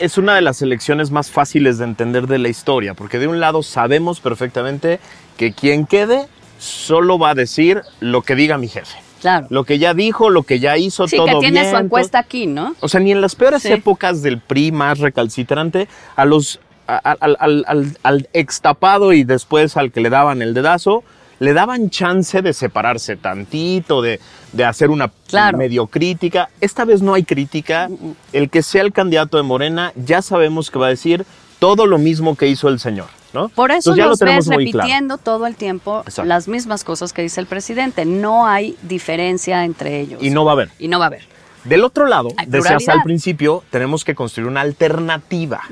Es 0.00 0.18
una 0.18 0.34
de 0.34 0.40
las 0.40 0.60
elecciones 0.62 1.12
más 1.12 1.30
fáciles 1.30 1.78
de 1.78 1.84
entender 1.84 2.26
de 2.26 2.38
la 2.38 2.48
historia, 2.48 2.94
porque 2.94 3.20
de 3.20 3.28
un 3.28 3.38
lado 3.38 3.62
sabemos 3.62 4.18
perfectamente 4.20 4.98
que 5.36 5.52
quien 5.52 5.86
quede 5.86 6.26
solo 6.58 7.18
va 7.18 7.30
a 7.30 7.34
decir 7.34 7.82
lo 8.00 8.22
que 8.22 8.34
diga 8.34 8.58
mi 8.58 8.66
jefe. 8.68 8.96
Claro. 9.20 9.46
Lo 9.50 9.64
que 9.64 9.78
ya 9.78 9.94
dijo, 9.94 10.28
lo 10.28 10.42
que 10.42 10.58
ya 10.60 10.76
hizo, 10.76 11.08
Sí, 11.08 11.16
todo 11.16 11.26
que 11.26 11.32
tiene 11.38 11.60
bien, 11.60 11.64
su 11.66 11.70
todo- 11.72 11.80
encuesta 11.84 12.18
aquí, 12.18 12.46
¿no? 12.46 12.74
O 12.80 12.88
sea, 12.88 13.00
ni 13.00 13.10
en 13.12 13.20
las 13.22 13.34
peores 13.36 13.62
Sí. 13.62 13.72
épocas 13.72 14.20
del 14.22 14.38
PRI 14.38 14.70
más 14.72 14.98
recalcitrante, 14.98 15.88
a 16.16 16.24
los 16.26 16.60
al, 16.86 17.36
al, 17.40 17.64
al, 17.66 17.96
al 18.02 18.28
extapado 18.32 19.12
y 19.12 19.24
después 19.24 19.76
al 19.76 19.92
que 19.92 20.00
le 20.00 20.10
daban 20.10 20.42
el 20.42 20.54
dedazo, 20.54 21.04
le 21.40 21.52
daban 21.52 21.90
chance 21.90 22.42
de 22.42 22.52
separarse 22.52 23.16
tantito, 23.16 24.00
de, 24.02 24.20
de 24.52 24.64
hacer 24.64 24.90
una 24.90 25.10
Claro. 25.28 25.58
medio 25.58 25.86
crítica. 25.88 26.48
Esta 26.60 26.84
vez 26.84 27.02
no 27.02 27.14
hay 27.14 27.24
crítica. 27.24 27.88
El 28.32 28.50
que 28.50 28.62
sea 28.62 28.82
el 28.82 28.92
candidato 28.92 29.36
de 29.36 29.42
Morena, 29.42 29.92
ya 29.96 30.22
sabemos 30.22 30.70
que 30.70 30.78
va 30.78 30.86
a 30.86 30.90
decir 30.90 31.26
todo 31.58 31.86
lo 31.86 31.98
mismo 31.98 32.36
que 32.36 32.46
hizo 32.46 32.68
el 32.68 32.78
señor, 32.78 33.06
¿no? 33.32 33.48
Por 33.48 33.70
eso 33.72 33.94
Entonces 33.94 33.96
ya 33.98 34.04
lo 34.30 34.36
ves 34.36 34.44
claro. 34.46 34.58
repitiendo 34.60 35.18
todo 35.18 35.46
el 35.46 35.56
tiempo 35.56 36.00
Exacto. 36.06 36.28
las 36.28 36.46
mismas 36.46 36.84
cosas 36.84 37.12
que 37.12 37.22
dice 37.22 37.40
el 37.40 37.46
presidente. 37.46 38.04
No 38.04 38.46
hay 38.46 38.76
diferencia 38.82 39.64
entre 39.64 40.00
ellos. 40.00 40.22
Y 40.22 40.30
no 40.30 40.44
va 40.44 40.52
a 40.52 40.54
haber. 40.54 40.70
Y 40.78 40.86
no 40.88 40.98
va 41.00 41.06
a 41.06 41.08
haber. 41.08 41.22
Del 41.64 41.82
otro 41.82 42.06
lado, 42.06 42.28
decías 42.46 42.88
al 42.90 43.02
principio, 43.02 43.64
tenemos 43.70 44.04
que 44.04 44.14
construir 44.14 44.48
una 44.48 44.60
alternativa 44.60 45.62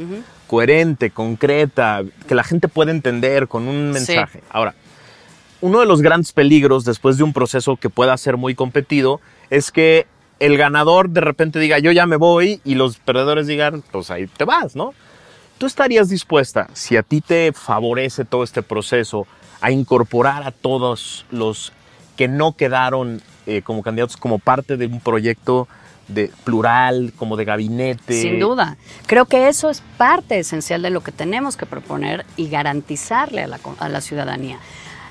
coherente, 0.52 1.08
concreta, 1.08 2.02
que 2.28 2.34
la 2.34 2.44
gente 2.44 2.68
pueda 2.68 2.90
entender 2.90 3.48
con 3.48 3.66
un 3.66 3.94
Sí. 3.96 4.12
mensaje. 4.12 4.42
Ahora, 4.50 4.74
uno 5.62 5.80
de 5.80 5.86
los 5.86 6.02
grandes 6.02 6.32
peligros 6.32 6.84
después 6.84 7.16
de 7.16 7.22
un 7.22 7.32
proceso 7.32 7.76
que 7.76 7.88
pueda 7.88 8.14
ser 8.18 8.36
muy 8.36 8.54
competido 8.54 9.22
es 9.48 9.72
que 9.72 10.06
el 10.40 10.58
ganador 10.58 11.08
de 11.08 11.22
repente 11.22 11.58
diga 11.58 11.78
yo 11.78 11.90
ya 11.90 12.04
me 12.04 12.16
voy 12.16 12.60
y 12.64 12.74
los 12.74 12.98
perdedores 12.98 13.46
digan 13.46 13.82
pues 13.92 14.10
ahí 14.10 14.26
te 14.26 14.44
vas, 14.44 14.76
¿no? 14.76 14.92
¿Tú 15.56 15.64
estarías 15.64 16.10
dispuesta, 16.10 16.68
si 16.74 16.98
a 16.98 17.02
ti 17.02 17.22
te 17.22 17.54
favorece 17.54 18.26
todo 18.26 18.44
este 18.44 18.62
proceso, 18.62 19.26
a 19.62 19.70
incorporar 19.70 20.42
a 20.42 20.50
todos 20.50 21.24
los 21.30 21.72
que 22.14 22.28
no 22.28 22.52
quedaron 22.58 23.22
eh, 23.46 23.62
como 23.62 23.82
candidatos 23.82 24.18
como 24.18 24.38
parte 24.38 24.76
de 24.76 24.84
un 24.84 25.00
proyecto 25.00 25.66
de 26.14 26.30
plural, 26.44 27.12
como 27.16 27.36
de 27.36 27.44
gabinete? 27.44 28.20
Sin 28.20 28.40
duda. 28.40 28.76
Creo 29.06 29.26
que 29.26 29.48
eso 29.48 29.70
es 29.70 29.82
parte 29.96 30.38
esencial 30.38 30.82
de 30.82 30.90
lo 30.90 31.02
que 31.02 31.12
tenemos 31.12 31.56
que 31.56 31.66
proponer 31.66 32.24
y 32.36 32.48
garantizarle 32.48 33.42
a 33.42 33.46
la, 33.46 33.60
a 33.78 33.88
la 33.88 34.00
ciudadanía. 34.00 34.58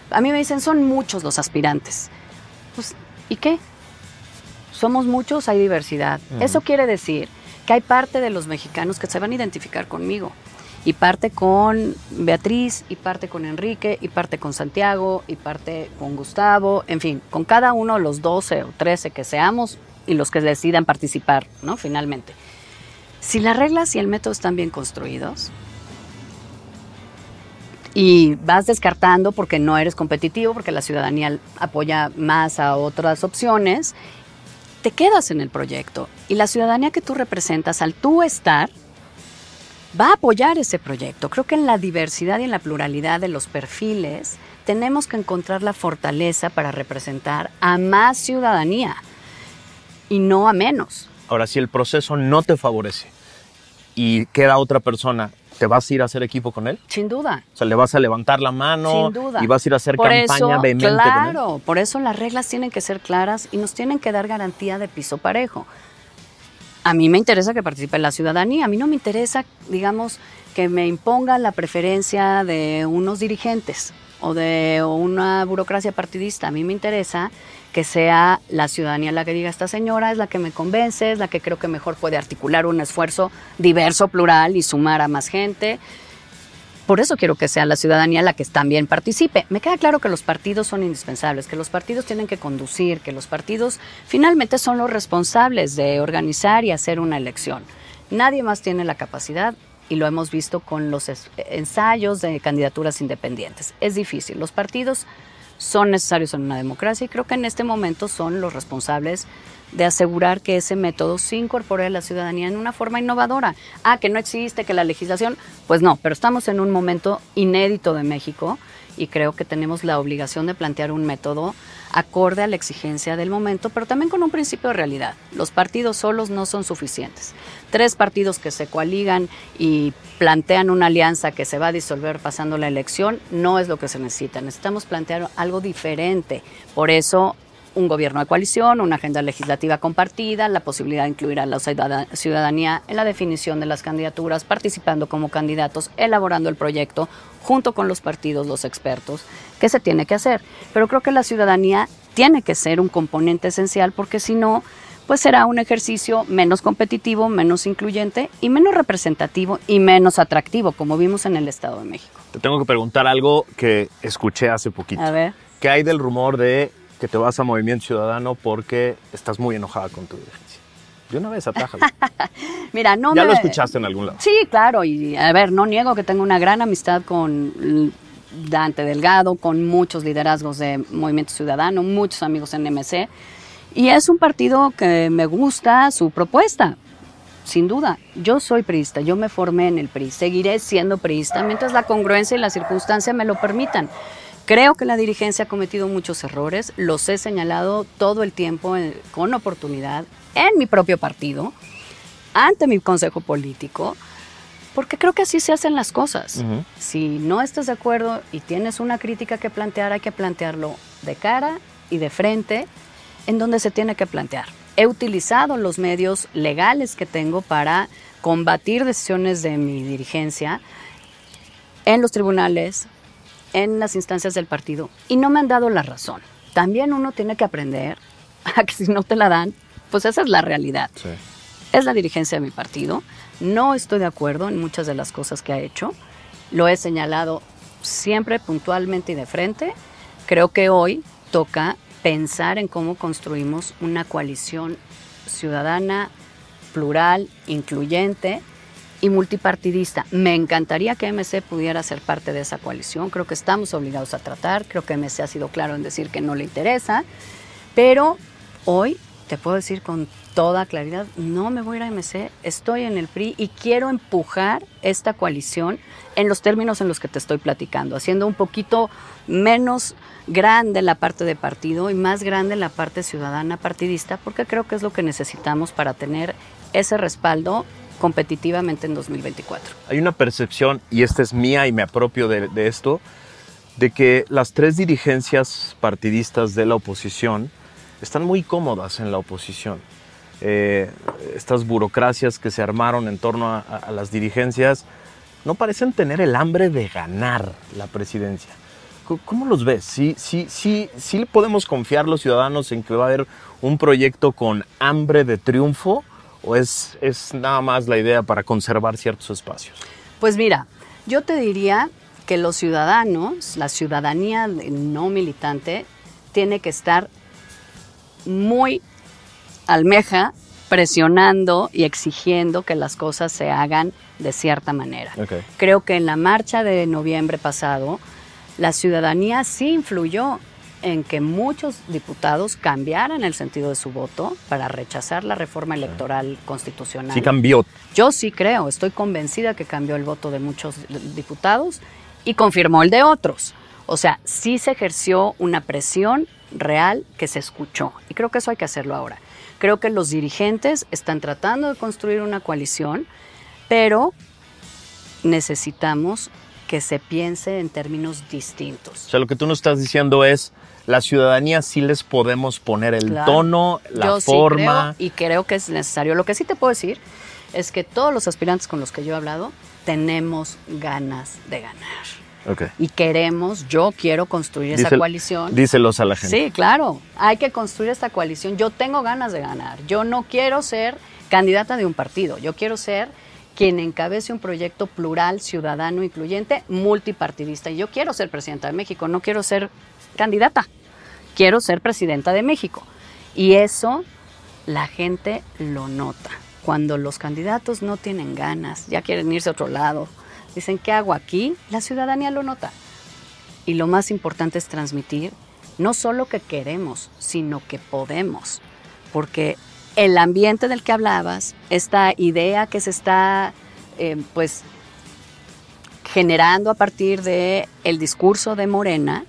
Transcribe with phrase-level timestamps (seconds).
[0.10, 2.10] A mí me dicen, son muchos los aspirantes.
[2.76, 2.96] Pues,
[3.30, 3.60] ¿y qué?
[4.72, 6.20] Somos muchos, hay diversidad.
[6.40, 7.30] Eso quiere decir
[7.66, 10.32] que hay parte de los mexicanos que se van a identificar conmigo.
[10.84, 16.16] Y parte con Beatriz, y parte con Enrique, y parte con Santiago, y parte con
[16.16, 20.32] Gustavo, en fin, con cada uno de los 12 o 13 que seamos y los
[20.32, 21.78] que decidan participar, ¿no?
[21.78, 22.34] Finalmente.
[23.20, 25.52] Si las reglas y el método están bien construidos
[27.94, 33.94] y vas descartando porque no eres competitivo, porque la ciudadanía apoya más a otras opciones,
[34.82, 36.10] te quedas en el proyecto.
[36.28, 38.70] Y la ciudadanía que tú representas, al tú estar,
[40.00, 41.30] va a apoyar ese proyecto.
[41.30, 45.64] Creo que en la diversidad y en la pluralidad de los perfiles tenemos que encontrar
[45.64, 48.96] la fortaleza para representar a más ciudadanía
[50.12, 51.08] y no a menos.
[51.30, 53.08] Ahora, si el proceso no te favorece
[53.95, 56.78] y queda otra persona, ¿te vas a ir a hacer equipo con él?
[56.88, 57.45] Sin duda.
[57.54, 59.41] O sea, le vas a levantar la mano Sin duda.
[59.41, 61.02] y vas a ir a hacer Por campaña eso, vehemente con él.
[61.02, 64.78] Claro, por eso las reglas tienen que ser claras y nos tienen que dar garantía
[64.80, 65.65] de piso parejo.
[66.84, 70.19] A mí me interesa que participe la ciudadanía, a mí no me interesa, digamos,
[70.56, 76.47] que me imponga la preferencia de unos dirigentes o de una burocracia partidista.
[76.47, 77.32] A mí me interesa
[77.72, 81.20] que sea la ciudadanía la que diga, esta señora es la que me convence, es
[81.20, 85.28] la que creo que mejor puede articular un esfuerzo diverso, plural y sumar a más
[85.28, 85.80] gente.
[86.86, 89.46] Por eso quiero que sea la ciudadanía la que también participe.
[89.50, 93.14] Me queda claro que los partidos son indispensables, que los partidos tienen que conducir, que
[93.14, 97.64] los partidos finalmente son los responsables de organizar y hacer una elección.
[98.10, 99.56] Nadie más tiene la capacidad
[99.88, 103.74] y lo hemos visto con los ensayos de candidaturas independientes.
[103.80, 104.40] Es difícil.
[104.40, 105.06] Los partidos
[105.62, 109.28] son necesarios en una democracia y creo que en este momento son los responsables
[109.71, 113.56] de asegurar que ese método se incorpore a la ciudadanía en una forma innovadora.
[113.84, 117.93] Ah, que no existe, que la legislación, pues no, pero estamos en un momento inédito
[117.93, 118.58] de México
[119.02, 121.56] y creo que tenemos la obligación de plantear un método
[121.92, 125.16] acorde a la exigencia del momento, pero también con un principio de realidad.
[125.36, 127.34] Los partidos solos no son suficientes.
[127.72, 132.60] Tres partidos que se coaligan y plantean una alianza que se va a disolver pasando
[132.60, 134.40] la elección no es lo que se necesita.
[134.40, 136.44] Necesitamos plantear algo diferente.
[136.76, 137.36] Por eso
[137.76, 142.08] un gobierno de coalición, una agenda legislativa compartida, la posibilidad de incluir a la ciudad-
[142.14, 147.08] ciudadanía en la definición de las candidaturas, participando como candidatos, elaborando el proyecto
[147.44, 149.24] junto con los partidos, los expertos,
[149.60, 150.42] que se tiene que hacer.
[150.74, 154.64] Pero creo que la ciudadanía tiene que ser un componente esencial porque si no,
[155.08, 160.98] pues será un ejercicio menos competitivo, menos incluyente y menos representativo y menos atractivo, como
[160.98, 162.20] vimos en el Estado de México.
[162.32, 165.02] Te tengo que preguntar algo que escuché hace poquito.
[165.02, 165.34] A ver.
[165.60, 166.72] ¿Qué hay del rumor de
[167.02, 170.60] que te vas a Movimiento Ciudadano porque estás muy enojada con tu dirigencia?
[171.10, 171.84] De una vez atájalo.
[172.74, 174.18] Mira, no ya me- lo escuchaste en algún lado.
[174.22, 177.91] Sí, claro, y a ver, no niego que tengo una gran amistad con
[178.47, 183.10] Dante Delgado, con muchos liderazgos de Movimiento Ciudadano, muchos amigos en MC,
[183.74, 186.78] y es un partido que me gusta su propuesta.
[187.43, 191.74] sin duda, yo soy priista, yo me formé en el PRI, seguiré siendo priista mientras
[191.74, 193.89] la congruencia y la circunstancia me lo permitan.
[194.46, 198.76] Creo que la dirigencia ha cometido muchos errores, los he señalado todo el tiempo
[199.12, 201.54] con oportunidad en mi propio partido,
[202.34, 203.96] ante mi consejo político,
[204.74, 206.44] porque creo que así se hacen las cosas.
[206.80, 211.16] Si no estás de acuerdo y tienes una crítica que plantear, hay que plantearlo de
[211.16, 212.68] cara y de frente
[213.28, 214.46] en donde se tiene que plantear.
[214.78, 217.89] He utilizado los medios legales que tengo para
[218.22, 220.62] combatir decisiones de mi dirigencia
[221.86, 222.88] en los tribunales,
[223.54, 226.22] en las instancias del partido, y no me han dado la razón.
[226.54, 227.97] También uno tiene que aprender
[228.56, 229.54] a que si no te la dan,
[229.89, 230.89] pues esa es la realidad.
[231.74, 233.04] Es la dirigencia de mi partido.
[233.39, 235.93] No estoy de acuerdo en muchas de las cosas que ha hecho.
[236.52, 237.41] Lo he señalado
[237.82, 239.74] siempre puntualmente y de frente.
[240.28, 244.78] Creo que hoy toca pensar en cómo construimos una coalición
[245.28, 246.10] ciudadana,
[246.74, 248.41] plural, incluyente
[249.02, 250.06] y multipartidista.
[250.12, 253.10] Me encantaría que MC pudiera ser parte de esa coalición.
[253.10, 254.66] Creo que estamos obligados a tratar.
[254.66, 257.04] Creo que MC ha sido claro en decir que no le interesa.
[257.76, 258.18] Pero
[258.66, 258.97] hoy
[259.28, 262.97] te puedo decir con toda claridad, no me voy a ir a MC, estoy en
[262.97, 265.80] el PRI y quiero empujar esta coalición
[266.16, 268.89] en los términos en los que te estoy platicando, haciendo un poquito
[269.28, 269.95] menos
[270.28, 274.76] grande la parte de partido y más grande la parte ciudadana partidista, porque creo que
[274.76, 276.36] es lo que necesitamos para tener
[276.74, 277.66] ese respaldo
[278.02, 279.76] competitivamente en 2024.
[279.88, 282.99] Hay una percepción, y esta es mía y me apropio de, esto,
[283.78, 287.52] de que las tres dirigencias partidistas de la oposición
[288.02, 289.80] están muy cómodas en la oposición.
[290.41, 290.89] Eh,
[291.36, 294.86] estas burocracias que se armaron en torno a, las dirigencias
[295.45, 298.52] no parecen tener el hambre de ganar la presidencia.
[299.26, 299.84] ¿Cómo los ves?
[299.84, 303.28] ¿Sí, sí, sí, ¿Sí podemos confiar los ciudadanos en que va a haber
[303.62, 306.04] un proyecto con hambre de triunfo
[306.44, 309.78] o es, es nada más la idea para conservar ciertos espacios?
[310.20, 310.68] Pues mira,
[311.06, 311.89] yo te diría
[312.26, 315.86] que los ciudadanos, la ciudadanía no militante,
[316.32, 317.10] tiene que estar
[318.26, 318.82] muy
[319.68, 320.34] almeja
[320.70, 325.12] presionando y exigiendo que las cosas se hagan de cierta manera.
[325.58, 328.00] Creo que en la marcha de noviembre pasado,
[328.58, 330.39] la ciudadanía sí influyó
[330.82, 336.38] en que muchos diputados cambiaran el sentido de su voto para rechazar la reforma electoral
[336.46, 337.14] constitucional.
[337.14, 337.66] Sí cambió.
[337.94, 340.76] Yo sí creo, estoy convencida que cambió el voto de muchos
[341.16, 341.82] diputados
[342.26, 343.54] y confirmó el de otros.
[343.86, 347.94] O sea, sí se ejerció una presión real que se escuchó.
[348.10, 349.20] Y creo que eso hay que hacerlo ahora.
[349.60, 353.06] Creo que los dirigentes están tratando de construir una coalición,
[353.68, 354.14] pero
[355.24, 356.30] necesitamos
[356.72, 359.07] que se piense en términos distintos.
[359.07, 360.53] O sea, lo que tú nos estás diciendo es,
[360.88, 364.93] la ciudadanía sí les podemos poner el tono, la yo forma.
[364.93, 366.15] Sí creo, y creo que es necesario.
[366.15, 366.97] Lo que sí te puedo decir
[367.51, 369.51] es que todos los aspirantes con los que yo he hablado
[369.84, 372.72] tenemos ganas de ganar.
[372.80, 375.53] Y queremos, yo quiero construir esa coalición.
[375.53, 376.45] Díselos a la gente.
[376.45, 378.55] Sí, claro, hay que construir esta coalición.
[378.55, 379.78] Yo tengo ganas de ganar.
[379.88, 380.97] Yo no quiero ser
[381.30, 382.38] candidata de un partido.
[382.38, 383.09] Yo quiero ser
[383.56, 387.70] quien encabece un proyecto plural, ciudadano, incluyente, multipartidista.
[387.70, 389.70] Y yo quiero ser presidenta de México, no quiero ser
[390.16, 390.68] candidata.
[391.36, 392.84] Quiero ser presidenta de México.
[393.36, 394.04] Y eso
[394.66, 396.30] la gente lo nota.
[396.64, 400.08] Cuando los candidatos no tienen ganas, ya quieren irse a otro lado,
[400.56, 401.56] Dicen, ¿qué hago aquí?
[401.70, 402.72] La ciudadanía lo nota.
[403.66, 405.32] Y lo más importante es transmitir
[405.78, 408.62] no solo que queremos, sino que podemos.
[409.14, 409.58] Porque
[409.96, 413.54] el ambiente del que hablabas, esta idea que se está
[413.98, 414.64] eh, pues
[416.12, 419.26] generando a partir de el discurso de Morena,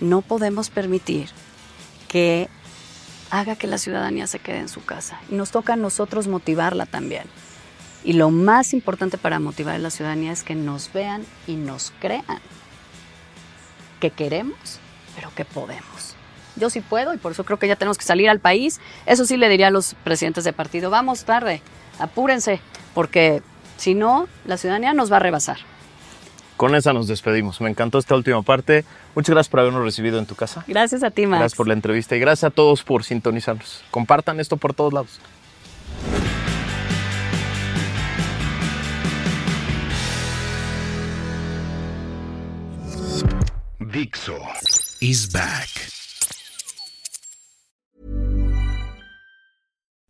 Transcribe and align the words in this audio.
no 0.00 0.20
podemos 0.20 0.70
permitir 0.70 1.30
que 2.08 2.48
haga 3.30 3.56
que 3.56 3.66
la 3.66 3.78
ciudadanía 3.78 4.26
se 4.26 4.38
quede 4.38 4.58
en 4.58 4.68
su 4.68 4.84
casa. 4.84 5.20
Y 5.30 5.34
nos 5.34 5.50
toca 5.50 5.74
a 5.74 5.76
nosotros 5.76 6.28
motivarla 6.28 6.86
también. 6.86 7.24
Y 8.04 8.12
lo 8.12 8.30
más 8.30 8.72
importante 8.72 9.18
para 9.18 9.40
motivar 9.40 9.74
a 9.74 9.78
la 9.78 9.90
ciudadanía 9.90 10.32
es 10.32 10.42
que 10.42 10.54
nos 10.54 10.92
vean 10.92 11.24
y 11.46 11.56
nos 11.56 11.92
crean 12.00 12.40
que 14.00 14.10
queremos, 14.10 14.78
pero 15.14 15.34
que 15.34 15.44
podemos. 15.44 16.15
Yo 16.56 16.70
sí 16.70 16.80
puedo 16.80 17.14
y 17.14 17.18
por 17.18 17.32
eso 17.32 17.44
creo 17.44 17.58
que 17.58 17.68
ya 17.68 17.76
tenemos 17.76 17.98
que 17.98 18.04
salir 18.04 18.28
al 18.28 18.40
país. 18.40 18.80
Eso 19.04 19.24
sí 19.26 19.36
le 19.36 19.48
diría 19.48 19.68
a 19.68 19.70
los 19.70 19.94
presidentes 20.04 20.44
de 20.44 20.52
partido, 20.52 20.90
vamos 20.90 21.24
tarde, 21.24 21.62
apúrense, 21.98 22.60
porque 22.94 23.42
si 23.76 23.94
no, 23.94 24.28
la 24.44 24.56
ciudadanía 24.56 24.94
nos 24.94 25.12
va 25.12 25.16
a 25.16 25.20
rebasar. 25.20 25.58
Con 26.56 26.74
esa 26.74 26.94
nos 26.94 27.06
despedimos. 27.06 27.60
Me 27.60 27.68
encantó 27.68 27.98
esta 27.98 28.14
última 28.14 28.40
parte. 28.42 28.84
Muchas 29.14 29.34
gracias 29.34 29.50
por 29.50 29.60
habernos 29.60 29.84
recibido 29.84 30.18
en 30.18 30.24
tu 30.24 30.34
casa. 30.34 30.64
Gracias 30.66 31.02
a 31.02 31.10
ti, 31.10 31.26
Max. 31.26 31.40
Gracias 31.40 31.56
por 31.56 31.68
la 31.68 31.74
entrevista 31.74 32.16
y 32.16 32.20
gracias 32.20 32.44
a 32.44 32.50
todos 32.50 32.82
por 32.82 33.04
sintonizarnos. 33.04 33.84
Compartan 33.90 34.40
esto 34.40 34.56
por 34.56 34.72
todos 34.72 34.92
lados. 34.92 35.20
Dixo 43.78 44.36
is 45.00 45.26
back. 45.32 45.95